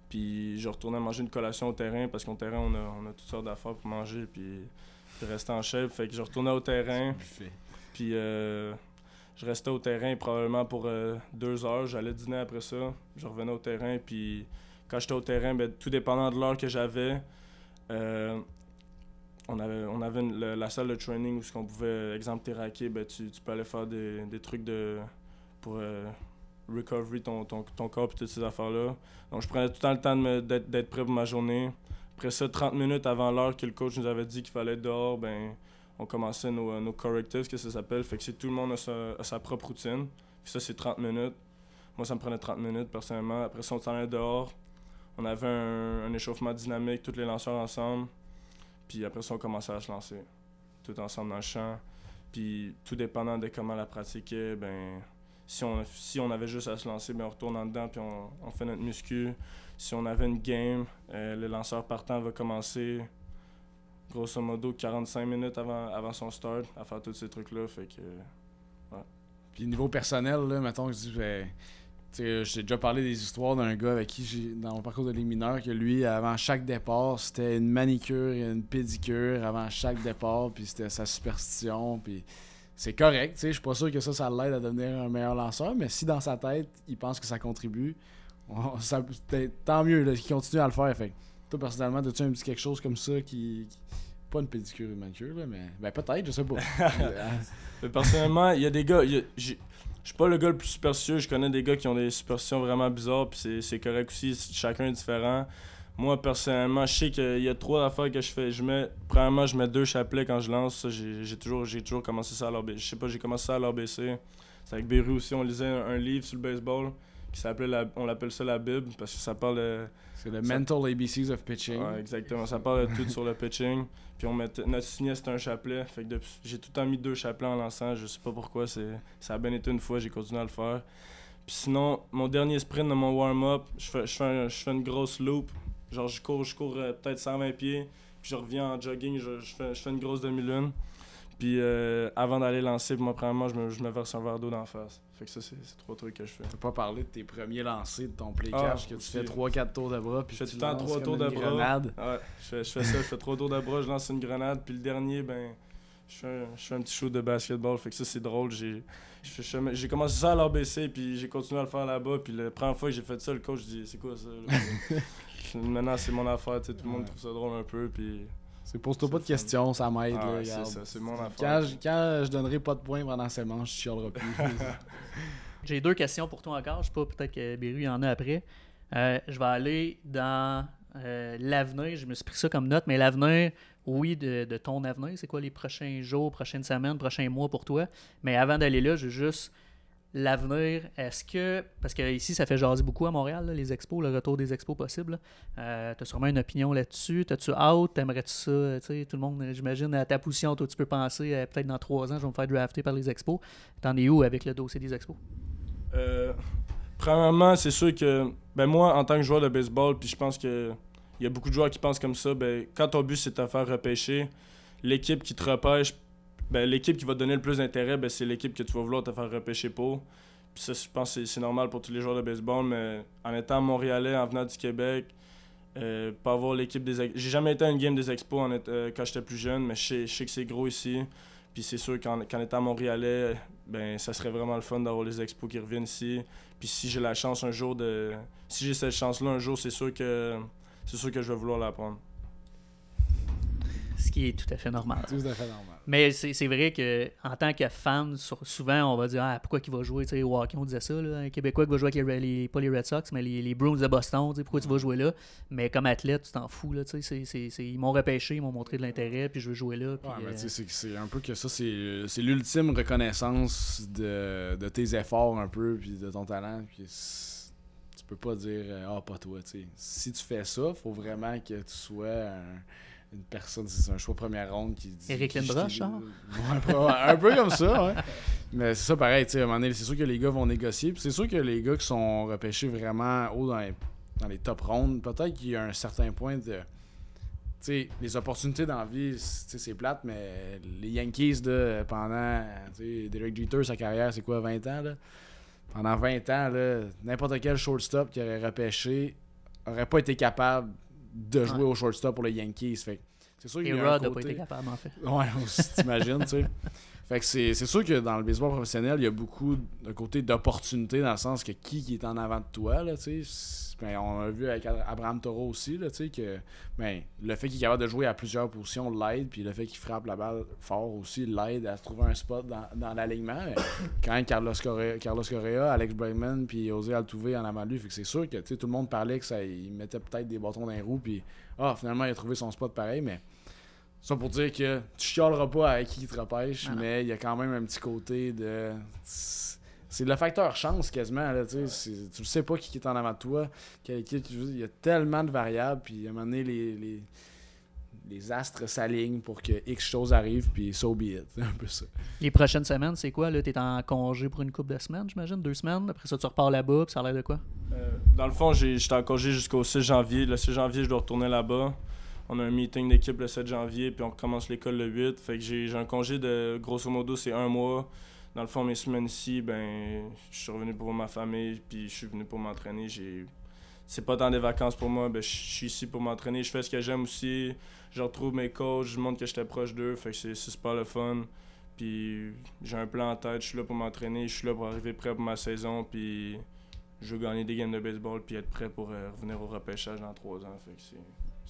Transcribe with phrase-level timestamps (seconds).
[0.09, 3.13] Puis, je retournais manger une collation au terrain parce qu'au terrain, on a, on a
[3.13, 4.27] toutes sortes d'affaires pour manger.
[4.27, 4.61] Puis,
[5.19, 5.91] puis rester en shape.
[5.93, 7.15] Fait que je retournais au terrain.
[7.93, 8.73] Puis euh,
[9.41, 11.87] je restais au terrain probablement pour euh, deux heures.
[11.87, 12.93] J'allais dîner après ça.
[13.17, 13.97] Je revenais au terrain.
[14.05, 14.47] Puis
[14.87, 17.23] quand j'étais au terrain, ben, tout dépendant de l'heure que j'avais,
[17.91, 18.39] euh,
[19.49, 23.07] on avait, on avait la salle de training où qu'on pouvait, exemple, tes raquets, ben,
[23.07, 24.99] tu, tu peux aller faire des, trucs de,
[25.63, 26.05] pour euh,
[26.69, 28.95] recovery ton, ton, corps et toutes ces affaires-là.
[29.33, 31.71] Donc, je prenais tout le temps le temps d'être prêt pour ma journée.
[32.19, 34.83] Après ça, 30 minutes avant l'heure que le coach nous avait dit qu'il fallait être
[34.83, 35.55] dehors, ben,
[36.01, 38.03] on commençait nos, euh, nos correctives, que ça s'appelle?
[38.05, 40.09] Fait que tout le monde a sa, propre routine.
[40.43, 41.35] Puis ça, c'est 30 minutes.
[41.97, 43.45] Moi, ça me prenait 30 minutes, personnellement.
[43.45, 44.51] Après ça, on s'en allait dehors.
[45.19, 48.09] On avait un, échauffement dynamique, tous les lanceurs ensemble.
[48.89, 50.23] Puis après ça, on commençait à se lancer.
[50.83, 51.79] Tout ensemble dans le champ.
[52.33, 55.03] Puis tout dépendant de comment la pratiquait, ben,
[55.47, 55.65] si
[56.19, 58.65] on, avait juste à se lancer, ben, on retourne en dedans puis on, on fait
[58.65, 59.35] notre muscu.
[59.77, 63.03] Si on avait une game, euh, le lanceur partant va commencer
[64.11, 67.69] grosso modo 45 minutes avant, avant son start à faire tous ces trucs-là.
[67.69, 68.03] Fait que
[69.53, 71.47] Puis niveau personnel, là, mettons que je dis, ben,
[72.13, 74.83] tu sais, je t'ai déjà parlé des histoires d'un gars avec qui j'ai dans mon
[74.83, 79.45] parcours de ligue mineure que lui, avant chaque départ, c'était une manicure et une pédicure
[79.45, 82.25] avant chaque départ, puis c'était sa superstition, puis
[82.75, 85.35] c'est correct, tu sais, suis pas sûr que ça, ça l'aide à devenir un meilleur
[85.37, 87.95] lanceur, mais si dans sa tête, il pense que ça contribue,
[89.65, 90.97] tant mieux qu'il continue à le faire.
[90.97, 91.13] Fait
[91.51, 93.67] toi, personnellement, as-tu un petit quelque chose comme ça qui...
[93.69, 93.79] qui-
[94.31, 96.55] Pas une pédicure et une manicure, là, mais ben, peut-être, je sais pas.
[97.83, 99.03] Mais personnellement, il y a des gars.
[99.05, 99.55] Je
[100.05, 101.19] suis pas le gars le plus superstitieux.
[101.19, 103.29] Je connais des gars qui ont des superstitions vraiment bizarres.
[103.31, 104.35] Puis c'est- correct aussi.
[104.53, 105.47] Chacun est différent.
[105.99, 108.51] Moi, personnellement, je sais qu'il y a trois affaires que je fais.
[108.53, 110.87] Je mets, premièrement, je mets deux chapelets quand je lance.
[110.89, 112.79] J'ai toujours, toujours commencé ça à l'ABC.
[112.79, 114.17] Je sais pas, j'ai commencé ça à l'ABC.
[114.65, 115.35] C'est avec Beru aussi.
[115.35, 116.93] On lisait un, un livre sur le baseball
[117.33, 117.43] qui
[117.97, 119.87] On l'appelle ça la Bible parce que ça parle de.
[120.15, 121.81] C'est le Ça- mental ABCs of pitching.
[121.83, 122.45] Ouais, exactement.
[122.47, 123.87] Ça parle de tout sur le pitching.
[124.19, 125.85] Puis on mettait, notre signet, c'était un chapelet.
[125.87, 127.95] Fait que depuis- j'ai tout le temps mis deux chapelets en lançant.
[127.95, 128.67] Je sais pas pourquoi.
[128.67, 129.99] c'est Ça a bien été une fois.
[129.99, 130.83] J'ai continué à le faire.
[131.47, 134.73] Puis sinon, mon dernier sprint de mon warm-up, je fais, je, fais un- je fais
[134.73, 135.51] une grosse loop.
[135.91, 137.89] Genre, je cours, je cours euh, peut-être 120 pieds.
[138.21, 139.19] Puis je reviens en jogging.
[139.19, 140.73] Je, je fais, je fais une grosse demi-lune.
[141.41, 144.51] Puis euh, avant d'aller lancer, moi, premièrement, je me, je me verse un verre d'eau
[144.51, 145.01] d'en face.
[145.15, 146.45] Fait que ça, c'est trois trucs que je fais.
[146.45, 149.73] T'as pas parlé de tes premiers lancers de ton play Ah, que tu fais 3-4
[149.73, 151.25] tours de bras puis Je fais tu tout le temps lances trois comme tours de
[151.29, 151.51] une bras.
[151.51, 151.95] grenade.
[151.99, 154.21] Ouais, je fais, je fais ça, je fais trois tours de bras, je lance une
[154.21, 155.53] grenade, puis le dernier, ben,
[156.09, 157.79] je fais un, je fais un petit shoot de basketball.
[157.79, 158.51] Fait que ça, c'est drôle.
[158.53, 162.19] J'ai commencé ça à l'ABC, puis j'ai continué à le faire là-bas.
[162.23, 164.29] Puis la première fois que j'ai fait ça, le coach dit C'est quoi ça?
[165.55, 167.07] Maintenant, c'est mon affaire, tout le monde Ouais.
[167.07, 167.89] trouve ça drôle un peu.
[167.93, 168.27] Puis
[168.71, 170.15] C'est pose-toi pas de questions, ça m'aide.
[170.17, 171.35] Ah ouais, c'est ça, c'est mon affaire.
[171.41, 174.23] Quand je, quand je donnerai pas de points pendant ces manches, je chialerai plus.
[175.65, 176.81] J'ai deux questions pour toi encore.
[176.85, 178.45] Je sais pas, peut-être que Béru y en a après.
[178.95, 181.97] Euh, je vais aller dans euh, l'avenir.
[181.97, 183.51] Je me suis pris ça comme note, mais l'avenir,
[183.87, 185.19] oui, de, de ton avenir.
[185.19, 187.89] C'est quoi les prochains jours, prochaines semaines, prochains mois pour toi?
[188.23, 189.53] Mais avant d'aller là, je veux juste
[190.15, 190.83] l'avenir.
[190.97, 191.65] Est-ce que.
[191.81, 194.77] Parce que ici, ça fait jaser beaucoup à Montréal, les expos, le retour des expos
[194.77, 195.19] possible.
[195.59, 197.25] Euh, tu as sûrement une opinion là-dessus.
[197.25, 197.95] T'as-tu hâte?
[197.95, 198.51] T'aimerais-tu ça?
[198.81, 202.13] tout le monde, j'imagine, à ta position, toi, tu peux penser, euh, peut-être dans trois
[202.13, 203.39] ans, je vais me faire drafter par les expos.
[203.81, 205.17] T'en es où avec le dossier des expos?
[205.95, 206.33] Euh,
[206.99, 210.39] premièrement, c'est sûr que ben moi, en tant que joueur de baseball, puis je pense
[210.39, 210.73] que
[211.19, 213.39] il y a beaucoup de joueurs qui pensent comme ça, ben, quand ton but c'est
[213.39, 214.29] de faire repêcher,
[214.83, 215.95] l'équipe qui te repêche,
[216.51, 218.81] ben, l'équipe qui va te donner le plus d'intérêt, ben, c'est l'équipe que tu vas
[218.83, 220.03] vouloir te faire repêcher pour.
[220.55, 223.61] Ça, je pense que c'est- normal pour tous les joueurs de baseball, mais en étant
[223.61, 225.07] montréalais, en venant du Québec,
[225.77, 228.91] euh, pas avoir l'équipe des J'ai jamais été à une game des expos en euh,
[228.95, 231.05] quand j'étais plus jeune, mais je sais, que c'est gros ici.
[231.55, 233.37] Puis c'est sûr qu'en qu'en étant montréalais,
[233.67, 236.21] ben ça serait vraiment le fun d'avoir les expos qui reviennent ici.
[236.59, 238.13] Puis si j'ai la chance un jour de.
[238.49, 240.37] Si j'ai cette chance-là un jour, c'est sûr que.
[240.85, 241.99] C'est sûr que je vais vouloir la prendre.
[244.01, 245.05] Ce qui est tout à fait normal.
[245.09, 245.77] Tout à fait normal.
[245.87, 249.73] Mais c'est vrai que en tant que fan, souvent on va dire ah, pourquoi qu'il
[249.73, 251.91] va jouer, tu sais, au hockey, on disait ça, là, un Québécois qui va jouer
[251.97, 254.61] avec les, pas les Red Sox, mais les, les Bruins de Boston, tu sais, pourquoi
[254.61, 255.13] tu vas jouer là?
[255.51, 257.23] Mais comme athlète, tu t'en fous, là, tu sais,
[257.59, 259.93] ils m'ont repêché, ils m'ont montré de l'intérêt, puis je veux jouer là.
[259.93, 264.69] Ouais, mais euh, tu sais, c'est un peu que ça, c'est l'ultime reconnaissance de, de
[264.69, 266.63] tes efforts un peu, puis de ton talent.
[266.69, 266.87] Puis
[267.97, 269.67] tu peux pas dire ah pas toi, tu sais.
[269.77, 272.63] Si tu fais ça, faut vraiment que tu sois un-
[273.13, 275.07] une personne, c'est un choix première ronde qui dit.
[276.33, 277.95] Ouais, pas- ouais, un peu comme ça, ouais.
[278.53, 280.31] Mais c'est ça pareil, tu sais, à un moment donné, c'est sûr que les gars
[280.31, 283.75] vont négocier, puis c'est sûr que les gars qui sont repêchés vraiment haut dans les,
[284.19, 286.43] dans les top rounds, peut-être qu'il y a un certain point de.
[287.63, 291.43] Tu sais, les opportunités dans la vie, c'est tu sais, c'est plate, mais les Yankees,
[291.45, 292.43] là, pendant.
[292.77, 294.95] Tu sais, Derek Jeter, sa carrière, c'est quoi, 20 ans, là?
[295.73, 299.15] Pendant 20 ans, là, n'importe quel shortstop qui aurait repêché
[299.67, 300.71] aurait pas été capable
[301.13, 301.65] de jouer Ouais.
[301.65, 302.77] au shortstop pour les Yankees.
[302.77, 303.01] Fait
[303.39, 304.91] c'est sûr qu'il y a un Rod n'a pas été capable, en fait.
[305.05, 306.47] Ouais, aussi, t'imagines, tu sais.
[307.11, 310.23] Fait que c'est sûr que dans le baseball professionnel, il y a beaucoup de côté
[310.23, 313.25] d'opportunités dans le sens que qui, est en avant de toi, là, tu
[313.81, 316.39] Ben, on a vu avec Abraham Toro aussi, là, que
[316.79, 319.67] ben, le fait qu'il est capable de jouer à plusieurs positions l'aide, puis le fait
[319.67, 323.41] qu'il frappe la balle fort aussi l'aide à trouver un spot dans, dans l'alignement.
[323.45, 323.57] Mais
[324.05, 327.89] Quand Carlos Correa, Carlos Correa Alex Bregman, puis José Altuve en avant de lui, fait
[327.89, 330.65] que c'est sûr que tout le monde parlait que ça il mettait peut-être des bâtons
[330.65, 331.25] dans les roues, puis
[331.59, 333.21] ah, finalement, il a trouvé son spot pareil, mais
[334.03, 337.13] ça pour dire que tu chialeras pas avec qui te repêche, Ah mais il y
[337.13, 338.71] a quand même un petit côté de.
[339.93, 341.33] C'est le facteur chance quasiment.
[341.33, 343.49] Là, tu tu le sais pas qui est en avant de toi.
[343.83, 344.49] quelle équipe tu joues.
[344.51, 345.81] Il y a tellement de variables.
[345.85, 347.03] Puis à un moment donné, les, les,
[348.09, 350.49] les astres s'alignent pour que X choses arrivent.
[350.51, 351.25] Puis so be it.
[351.39, 351.87] Un peu ça.
[352.21, 353.31] Les prochaines semaines, c'est quoi?
[353.33, 355.43] Là, t'es en congé pour une couple de semaines, j'imagine?
[355.43, 355.91] Deux semaines?
[355.91, 357.41] Après ça, tu repars là-bas, puis ça a l'air de quoi?
[357.73, 360.25] Euh, dans le fond, j'ai- j'étais en congé jusqu'au 6 janvier.
[360.25, 361.75] Le 6 janvier, je dois retourner là-bas.
[362.33, 365.19] On a un meeting d'équipe le 7 janvier, puis on recommence l'école le 8.
[365.19, 367.91] Fait que j'ai un congé de, grosso modo, c'est un mois.
[368.37, 371.95] Dans le fond, mes semaines ici, ben, je suis revenu pour ma famille, puis je
[371.97, 372.89] suis venu pour m'entraîner.
[372.89, 373.27] J'ai...
[373.85, 376.45] C'est pas tant des vacances pour moi, ben, je suis ici pour m'entraîner.
[376.45, 377.53] Je fais ce que j'aime aussi.
[377.91, 379.97] Je retrouve mes coachs, je montre que j'étais proche d'eux.
[379.97, 381.23] Fait que c'est super le fun.
[381.77, 382.31] Puis
[382.63, 384.93] j'ai un plan en tête, je suis là pour m'entraîner, je suis là pour arriver
[384.93, 386.39] prêt pour ma saison, puis
[387.01, 389.99] je veux gagner des games de baseball puis être prêt pour euh, revenir au repêchage
[390.01, 390.61] dans trois ans.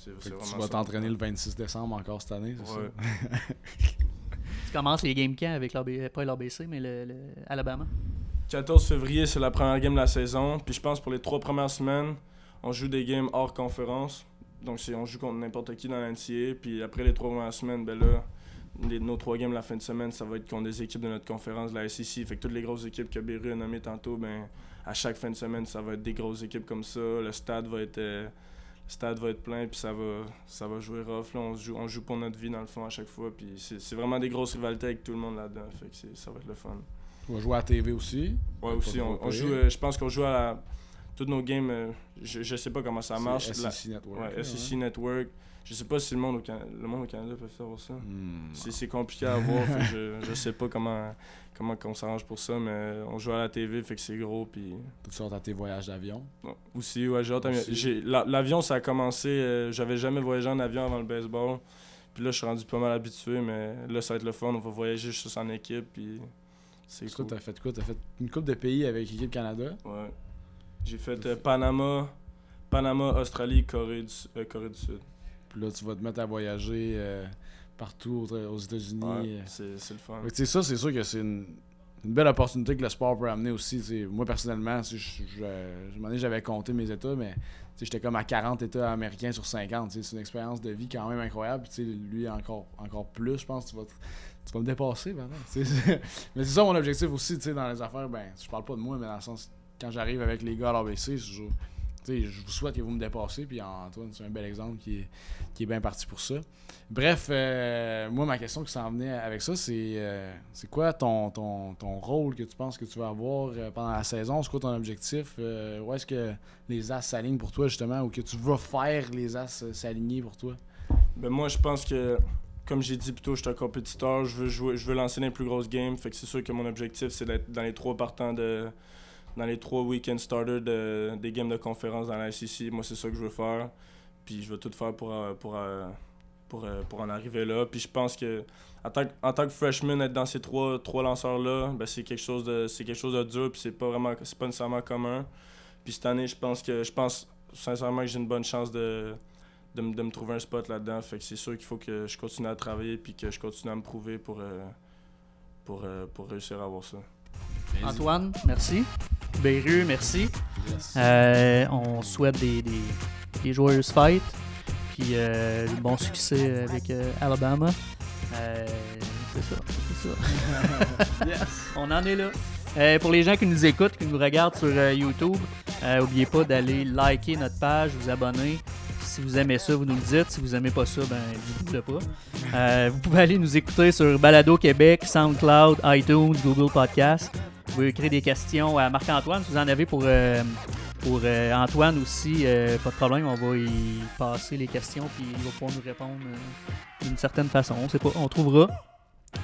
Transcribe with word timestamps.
C'est, 0.04 0.10
c'est, 0.20 0.30
tu 0.30 0.56
vas 0.56 0.62
ça. 0.62 0.68
t'entraîner 0.68 1.08
le 1.08 1.16
26 1.16 1.54
décembre 1.56 1.94
encore 1.96 2.20
cette 2.22 2.32
année, 2.32 2.56
c'est 2.64 2.72
Ouais. 2.76 2.90
ça? 2.98 3.38
Tu 4.66 4.72
commences 4.72 5.02
les 5.02 5.14
game 5.14 5.34
camps 5.34 5.52
avec 5.52 5.72
l'AB, 5.72 6.08
pas 6.12 6.24
l'ABC, 6.24 6.66
mais 6.68 6.78
le, 6.80 7.04
le 7.04 7.14
Alabama. 7.46 7.86
14 8.48 8.86
février, 8.86 9.26
c'est 9.26 9.40
la 9.40 9.50
première 9.50 9.78
game 9.80 9.92
de 9.94 9.98
la 9.98 10.06
saison. 10.06 10.58
Puis 10.58 10.74
je 10.74 10.80
pense 10.80 11.00
pour 11.00 11.10
les 11.12 11.18
trois 11.20 11.40
premières 11.40 11.70
semaines, 11.70 12.14
on 12.62 12.70
joue 12.72 12.88
des 12.88 13.04
games 13.04 13.28
hors 13.32 13.52
conférence. 13.52 14.24
Donc 14.62 14.78
c'est, 14.78 14.94
on 14.94 15.06
joue 15.06 15.18
contre 15.18 15.38
n'importe 15.38 15.74
qui 15.76 15.88
dans 15.88 15.96
NCAA. 16.00 16.54
Puis 16.60 16.82
après 16.82 17.02
les 17.04 17.12
trois 17.14 17.30
premières 17.30 17.52
semaines, 17.54 17.84
ben 17.84 17.98
là, 17.98 18.24
les- 18.88 19.00
nos 19.00 19.16
trois 19.16 19.36
games 19.36 19.52
la 19.52 19.62
fin 19.62 19.76
de 19.76 19.82
semaine, 19.82 20.12
ça 20.12 20.24
va 20.24 20.36
être 20.36 20.48
contre 20.48 20.64
des 20.64 20.82
équipes 20.82 21.00
de 21.02 21.08
notre 21.08 21.24
conférence, 21.26 21.70
de 21.72 21.76
la 21.78 21.88
SEC. 21.88 22.24
Fait 22.26 22.36
que 22.36 22.40
toutes 22.42 22.52
les 22.52 22.62
grosses 22.62 22.84
équipes 22.84 23.10
que 23.10 23.18
Beru 23.20 23.52
a 23.52 23.56
nommées 23.56 23.80
tantôt, 23.80 24.16
ben, 24.16 24.46
à 24.86 24.94
chaque 24.94 25.16
fin 25.16 25.30
de 25.30 25.36
semaine, 25.36 25.66
ça 25.66 25.80
va 25.82 25.94
être 25.94 26.02
des 26.02 26.12
grosses 26.14 26.42
équipes 26.42 26.66
comme 26.66 26.84
ça. 26.84 27.00
Le 27.00 27.32
stade 27.32 27.66
va 27.66 27.80
être, 27.82 27.98
euh, 27.98 28.28
stade 28.90 29.18
va 29.18 29.30
être 29.30 29.42
plein, 29.42 29.66
puis 29.66 29.78
ça 29.78 29.92
va, 29.92 30.24
ça 30.46 30.66
va 30.66 30.80
jouer 30.80 31.02
rough. 31.02 31.32
Là, 31.34 31.40
on, 31.40 31.54
joue, 31.54 31.76
on 31.76 31.86
joue 31.86 32.02
pour 32.02 32.16
notre 32.16 32.38
vie 32.38 32.50
dans 32.50 32.60
le 32.60 32.66
fond 32.66 32.84
à 32.84 32.90
chaque 32.90 33.06
fois. 33.06 33.30
Puis 33.34 33.54
c'est, 33.56 33.94
vraiment 33.94 34.18
des 34.18 34.28
grosses 34.28 34.54
rivalités 34.54 34.86
avec 34.86 35.04
tout 35.04 35.12
le 35.12 35.18
monde 35.18 35.36
là-dedans. 35.36 35.68
Fait 35.78 35.86
que 35.86 36.16
ça 36.16 36.30
va 36.30 36.38
être 36.38 36.48
le 36.48 36.54
fun. 36.54 36.76
Tu 37.26 37.32
vas 37.32 37.40
jouer 37.40 37.54
à 37.54 37.56
la 37.58 37.62
TV 37.62 37.92
aussi. 37.92 38.36
Ouais, 38.62 38.72
aussi, 38.72 39.00
on, 39.00 39.22
on 39.22 39.30
joue, 39.30 39.48
euh, 39.48 39.70
je 39.70 39.78
pense 39.78 39.96
qu'on 39.96 40.08
joue 40.08 40.24
à 40.24 40.30
la, 40.30 40.62
toutes 41.14 41.28
nos 41.28 41.42
games, 41.42 41.70
euh, 41.70 41.92
je, 42.20 42.42
je 42.42 42.56
sais 42.56 42.70
pas 42.70 42.82
comment 42.82 43.02
ça 43.02 43.18
marche. 43.18 43.48
La- 43.62 43.94
Network. 43.94 44.36
ouais, 44.36 44.42
SEC 44.42 44.76
Network. 44.76 45.28
Je 45.64 45.74
sais 45.74 45.84
pas 45.84 46.00
si 46.00 46.14
le 46.14 46.20
monde 46.20 46.36
au, 46.36 46.40
Can- 46.40 46.58
le 46.80 46.86
monde 46.88 47.04
au 47.04 47.06
Canada 47.06 47.34
peut 47.38 47.48
savoir 47.48 47.78
ça. 47.78 47.94
Hmm. 47.94 48.48
C'est, 48.52 48.88
compliqué 48.88 49.26
à 49.26 49.36
voir, 49.36 49.62
je, 49.92 50.16
je 50.20 50.34
sais 50.34 50.52
pas 50.52 50.68
comment, 50.68 51.14
comment 51.54 51.76
on 51.84 51.94
s'arrange 51.94 52.24
pour 52.24 52.38
ça, 52.38 52.58
mais 52.58 53.02
on 53.06 53.18
joue 53.18 53.32
à 53.32 53.38
la 53.38 53.48
TV, 53.48 53.82
fait 53.82 53.94
que 53.94 54.00
c'est 54.00 54.16
gros. 54.18 54.46
Puis, 54.46 54.74
Tu 55.04 55.10
sortes 55.12 55.32
à 55.32 55.40
tes 55.40 55.52
voyages 55.52 55.86
d'avion? 55.86 56.24
Aussi, 56.74 57.06
ouais, 57.06 57.22
j'ai 57.22 57.34
hâte 57.34 57.46
L'avion, 58.26 58.62
ça 58.62 58.76
a 58.76 58.80
commencé, 58.80 59.28
euh, 59.28 59.70
j'avais 59.70 59.96
jamais 59.96 60.20
voyagé 60.20 60.48
en 60.48 60.58
avion 60.58 60.84
avant 60.84 60.98
le 60.98 61.04
baseball. 61.04 61.58
Puis 62.14 62.24
là, 62.24 62.32
je 62.32 62.38
suis 62.38 62.46
rendu 62.46 62.64
pas 62.64 62.78
mal 62.78 62.90
habitué, 62.92 63.40
mais 63.40 63.76
là, 63.88 64.00
ça 64.02 64.14
va 64.14 64.16
être 64.18 64.24
le 64.24 64.32
fun. 64.32 64.48
On 64.48 64.58
va 64.58 64.70
voyager 64.70 65.12
juste 65.12 65.36
en 65.36 65.48
équipe, 65.50 65.86
puis 65.92 66.20
c'est 66.88 67.12
cool. 67.14 67.26
t'as 67.28 67.38
fait 67.38 67.58
quoi? 67.60 67.72
T'as 67.72 67.82
fait 67.82 67.96
une 68.20 68.28
coupe 68.28 68.44
de 68.46 68.54
pays 68.54 68.84
avec 68.84 69.08
l'équipe 69.08 69.30
Canada? 69.30 69.76
Ouais. 69.84 70.10
J'ai 70.84 70.98
fait 70.98 71.24
euh, 71.26 71.36
Panama, 71.36 72.08
Panama, 72.68 73.12
Australie, 73.20 73.64
Corée 73.64 74.02
du, 74.02 74.12
euh, 74.36 74.44
Corée 74.44 74.70
du 74.70 74.78
Sud. 74.78 74.98
Puis 75.50 75.60
là, 75.60 75.70
tu 75.70 75.84
vas 75.84 75.94
te 75.94 76.02
mettre 76.02 76.20
à 76.20 76.26
voyager 76.26 76.94
euh, 76.96 77.26
partout 77.76 78.26
aux, 78.30 78.58
États-Unis. 78.58 79.02
Ouais, 79.04 79.28
euh. 79.28 79.42
c'est 79.46 79.78
c'est 79.78 79.94
le 79.94 80.00
fun. 80.00 80.20
Fait 80.22 80.30
que, 80.30 80.44
ça, 80.44 80.62
c'est 80.62 80.76
sûr 80.76 80.92
que 80.92 81.02
c'est 81.02 81.20
une, 81.20 81.44
une 82.04 82.12
belle 82.14 82.28
opportunité 82.28 82.76
que 82.76 82.82
le 82.82 82.88
sport 82.88 83.18
peut 83.18 83.28
amener 83.28 83.50
aussi. 83.50 84.06
Moi, 84.10 84.24
personnellement, 84.24 84.82
je, 84.82 84.96
je, 84.96 85.22
je- 85.36 86.16
j'avais 86.18 86.40
compté 86.42 86.72
mes 86.72 86.90
États, 86.90 87.14
mais 87.14 87.34
j'étais 87.80 88.00
comme 88.00 88.16
à 88.16 88.24
40 88.24 88.62
États 88.62 88.92
américains 88.92 89.32
sur 89.32 89.44
50. 89.44 89.90
tu 89.90 89.94
sais. 89.94 90.02
C'est 90.02 90.16
une 90.16 90.20
expérience 90.20 90.60
de 90.60 90.70
vie 90.70 90.88
quand 90.88 91.08
même 91.08 91.20
incroyable. 91.20 91.64
Puis, 91.70 91.84
lui, 91.84 92.28
encore, 92.28 92.66
encore 92.78 93.06
plus, 93.08 93.38
je 93.38 93.46
pense, 93.46 93.66
tu 93.66 93.76
vas, 93.76 93.82
te- 93.84 93.90
tu 94.46 94.52
vas 94.52 94.60
me 94.60 94.66
dépasser 94.66 95.12
maintenant. 95.12 95.36
sais. 95.46 95.62
mais 96.36 96.44
c'est 96.44 96.50
ça 96.54 96.62
mon 96.64 96.74
objectif 96.76 97.10
aussi, 97.10 97.36
tu 97.36 97.42
sais, 97.44 97.54
dans 97.54 97.68
les 97.70 97.80
affaires. 97.82 98.08
Ben, 98.08 98.26
je 98.42 98.48
parle 98.48 98.64
pas 98.64 98.74
de 98.76 98.80
moi, 98.80 98.96
mais 98.98 99.06
dans 99.06 99.16
le 99.16 99.20
sens, 99.20 99.50
quand 99.80 99.90
j'arrive 99.90 100.22
avec 100.22 100.42
les 100.42 100.54
gars 100.56 100.70
à 100.70 100.72
l'ABC, 100.74 100.96
c'est 100.96 101.16
toujours- 101.16 101.48
tu 101.48 101.54
sais, 101.54 101.79
je 102.06 102.42
vous 102.44 102.50
souhaite 102.50 102.76
que 102.76 102.82
vous 102.82 102.90
me 102.90 102.98
dépassez. 102.98 103.46
Puis 103.46 103.60
Antoine, 103.60 104.10
c'est 104.12 104.24
un 104.24 104.30
bel 104.30 104.44
exemple 104.44 104.78
qui 104.78 105.00
est, 105.00 105.08
qui 105.54 105.62
est 105.64 105.66
bien 105.66 105.80
parti 105.80 106.06
pour 106.06 106.20
ça. 106.20 106.36
Bref, 106.90 107.28
euh, 107.30 108.10
moi, 108.10 108.26
ma 108.26 108.38
question 108.38 108.64
qui 108.64 108.72
s'en 108.72 108.90
venait 108.90 109.12
avec 109.12 109.42
ça, 109.42 109.54
c'est 109.54 109.94
euh, 109.96 110.34
c'est 110.52 110.68
quoi 110.68 110.92
ton, 110.92 111.30
ton, 111.30 111.74
ton 111.74 111.98
rôle 112.00 112.34
que 112.34 112.42
tu 112.42 112.56
penses 112.56 112.76
que 112.78 112.84
tu 112.84 112.98
vas 112.98 113.08
avoir 113.08 113.52
euh, 113.56 113.70
pendant 113.70 113.92
la 113.92 114.02
saison? 114.02 114.42
C'est 114.42 114.50
quoi 114.50 114.60
ton 114.60 114.74
objectif? 114.74 115.38
Où 115.38 115.94
est-ce 115.94 116.06
que 116.06 116.32
les 116.68 116.90
As 116.90 117.02
s'alignent 117.02 117.38
pour 117.38 117.52
toi, 117.52 117.68
justement, 117.68 118.00
ou 118.02 118.08
que 118.08 118.20
tu 118.20 118.36
vas 118.36 118.56
faire 118.58 119.10
les 119.10 119.36
As 119.36 119.64
s'aligner 119.72 120.20
pour 120.22 120.36
toi? 120.36 120.56
Ben 121.16 121.28
moi, 121.28 121.48
je 121.48 121.58
pense 121.58 121.84
que, 121.84 122.18
comme 122.66 122.82
j'ai 122.82 122.96
dit 122.96 123.12
plus 123.12 123.22
tôt, 123.22 123.36
je 123.36 123.42
suis 123.42 123.50
un 123.50 123.54
compétiteur. 123.54 124.24
Je 124.24 124.36
veux, 124.36 124.48
jouer, 124.48 124.76
je 124.76 124.86
veux 124.86 124.94
lancer 124.94 125.20
les 125.20 125.30
plus 125.30 125.44
grosses 125.44 125.68
games. 125.68 125.96
Fait 125.96 126.10
que 126.10 126.16
c'est 126.16 126.26
sûr 126.26 126.42
que 126.42 126.52
mon 126.52 126.66
objectif, 126.66 127.08
c'est 127.10 127.24
d'être 127.24 127.50
dans 127.52 127.62
les 127.62 127.74
trois 127.74 127.96
partants 127.96 128.32
de. 128.32 128.68
Dans 129.36 129.44
les 129.46 129.58
trois 129.58 129.82
week-end 129.82 130.18
starters 130.18 130.60
de, 130.60 131.12
des 131.20 131.32
games 131.32 131.48
de 131.48 131.56
conférence 131.56 132.08
dans 132.08 132.16
la 132.16 132.30
SEC. 132.32 132.70
Moi, 132.72 132.82
c'est 132.84 132.94
ça 132.96 133.08
que 133.08 133.14
je 133.14 133.20
veux 133.22 133.28
faire. 133.30 133.70
Puis 134.24 134.42
je 134.42 134.50
vais 134.52 134.58
tout 134.58 134.70
faire 134.72 134.94
pour, 134.94 135.12
euh, 135.12 135.32
pour, 135.34 135.56
euh, 135.56 135.88
pour, 136.48 136.64
euh, 136.64 136.82
pour 136.88 137.00
en 137.00 137.08
arriver 137.08 137.44
là. 137.44 137.64
Puis 137.66 137.80
je 137.80 137.88
pense 137.88 138.16
que 138.16 138.44
en 138.84 138.90
tant 138.90 139.04
que, 139.06 139.10
en 139.22 139.32
tant 139.32 139.44
que 139.44 139.50
freshman, 139.50 140.00
être 140.00 140.12
dans 140.12 140.26
ces 140.26 140.40
trois, 140.40 140.78
trois 140.82 141.02
lanceurs-là, 141.02 141.68
ben 141.74 141.86
c'est 141.86 142.02
quelque 142.02 142.18
chose 142.20 142.44
de 142.44 142.66
c'est 142.66 142.84
quelque 142.84 142.96
chose 142.98 143.14
de 143.14 143.22
dur. 143.22 143.50
Puis 143.52 143.60
c'est 143.60 143.72
pas 143.72 143.88
vraiment 143.88 144.14
c'est 144.22 144.36
pas 144.38 144.46
nécessairement 144.46 144.82
commun. 144.82 145.24
Puis 145.84 145.94
cette 145.94 146.06
année, 146.06 146.26
je 146.26 146.36
pense 146.36 146.62
que 146.62 146.82
je 146.82 146.92
pense 146.92 147.28
sincèrement 147.52 148.00
que 148.02 148.06
j'ai 148.08 148.18
une 148.18 148.28
bonne 148.28 148.44
chance 148.44 148.70
de, 148.70 149.14
de, 149.74 149.82
me- 149.82 149.94
de 149.94 150.02
me 150.02 150.10
trouver 150.10 150.34
un 150.34 150.38
spot 150.38 150.68
là-dedans. 150.68 151.00
Fait 151.02 151.18
que 151.18 151.24
c'est 151.24 151.36
sûr 151.36 151.56
qu'il 151.56 151.66
faut 151.66 151.76
que 151.78 152.06
je 152.06 152.18
continue 152.18 152.48
à 152.48 152.56
travailler 152.56 152.96
puis 152.96 153.14
que 153.14 153.30
je 153.30 153.38
continue 153.40 153.72
à 153.72 153.76
me 153.76 153.82
prouver 153.82 154.18
pour, 154.18 154.40
pour, 155.64 155.84
pour 156.14 156.28
réussir 156.28 156.60
à 156.60 156.64
avoir 156.64 156.84
ça. 156.84 156.98
Antoine, 157.84 158.32
merci. 158.46 158.82
Merci. 159.42 160.28
Yes. 160.68 160.94
Euh, 160.96 161.66
on 161.70 162.02
souhaite 162.02 162.38
des, 162.38 162.62
des, 162.62 162.82
des 163.42 163.52
joyeuses 163.52 163.90
fêtes. 163.90 164.22
Puis 164.94 165.12
euh, 165.14 165.66
bon 165.80 165.96
succès 165.96 166.64
avec 166.68 166.90
euh, 166.90 167.10
Alabama. 167.20 167.70
Euh, 168.34 168.66
c'est 169.34 169.54
ça, 169.54 169.60
c'est 169.88 170.08
ça. 170.08 171.26
yes. 171.26 171.38
On 171.76 171.90
en 171.90 172.04
est 172.04 172.16
là. 172.16 172.98
Pour 172.98 173.10
les 173.10 173.22
gens 173.22 173.36
qui 173.36 173.46
nous 173.46 173.64
écoutent, 173.64 173.96
qui 173.96 174.06
nous 174.06 174.18
regardent 174.18 174.56
sur 174.56 174.70
YouTube, 174.92 175.36
n'oubliez 175.82 176.26
pas 176.26 176.44
d'aller 176.44 176.84
liker 176.84 177.36
notre 177.36 177.58
page, 177.58 177.90
vous 177.98 178.10
abonner. 178.10 178.58
Si 179.00 179.20
vous 179.20 179.38
aimez 179.38 179.58
ça, 179.58 179.74
vous 179.74 179.84
nous 179.84 179.96
le 179.96 180.00
dites. 180.00 180.30
Si 180.30 180.40
vous 180.40 180.54
aimez 180.54 180.70
pas 180.70 180.86
ça, 180.86 181.00
ben 181.10 181.16
dites-le 181.58 181.82
pas. 181.82 182.88
Vous 182.90 182.98
pouvez 182.98 183.22
aller 183.22 183.38
nous 183.38 183.56
écouter 183.56 183.90
sur 183.90 184.18
Balado 184.18 184.56
Québec, 184.56 185.02
SoundCloud, 185.04 185.78
iTunes, 185.84 186.36
Google 186.44 186.70
Podcast. 186.70 187.32
Vous 187.70 187.76
pouvez 187.76 187.88
écrire 187.90 188.10
des 188.10 188.20
questions 188.20 188.78
à 188.78 188.90
Marc-Antoine. 188.90 189.44
Si 189.44 189.52
vous 189.52 189.56
en 189.56 189.68
avez 189.68 189.86
pour, 189.86 190.02
euh, 190.04 190.42
pour 190.98 191.20
euh, 191.22 191.54
Antoine 191.54 192.02
aussi, 192.02 192.42
euh, 192.44 192.76
pas 192.78 192.90
de 192.90 192.96
problème. 192.96 193.28
On 193.28 193.36
va 193.36 193.56
y 193.56 194.00
passer 194.18 194.56
les 194.56 194.66
questions 194.66 195.08
puis 195.16 195.24
il 195.30 195.44
va 195.44 195.50
pouvoir 195.52 195.70
nous 195.76 195.82
répondre 195.84 196.18
d'une 197.00 197.16
certaine 197.16 197.48
façon. 197.48 197.76
On 197.80 197.88
sait 197.88 198.00
pas, 198.00 198.10
on 198.16 198.26
trouvera. 198.26 198.68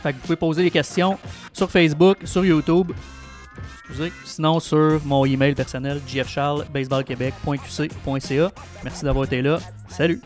Fait 0.02 0.12
que 0.12 0.16
vous 0.16 0.22
pouvez 0.22 0.36
poser 0.36 0.64
des 0.64 0.72
questions 0.72 1.20
sur 1.52 1.70
Facebook, 1.70 2.18
sur 2.24 2.44
YouTube. 2.44 2.90
Excusez. 3.88 4.12
Sinon, 4.24 4.58
sur 4.58 5.00
mon 5.04 5.24
email 5.24 5.54
personnel, 5.54 6.00
jfcharles, 6.04 6.66
baseballquebec.qc.ca. 6.74 8.52
Merci 8.82 9.04
d'avoir 9.04 9.26
été 9.26 9.40
là. 9.40 9.60
Salut! 9.88 10.20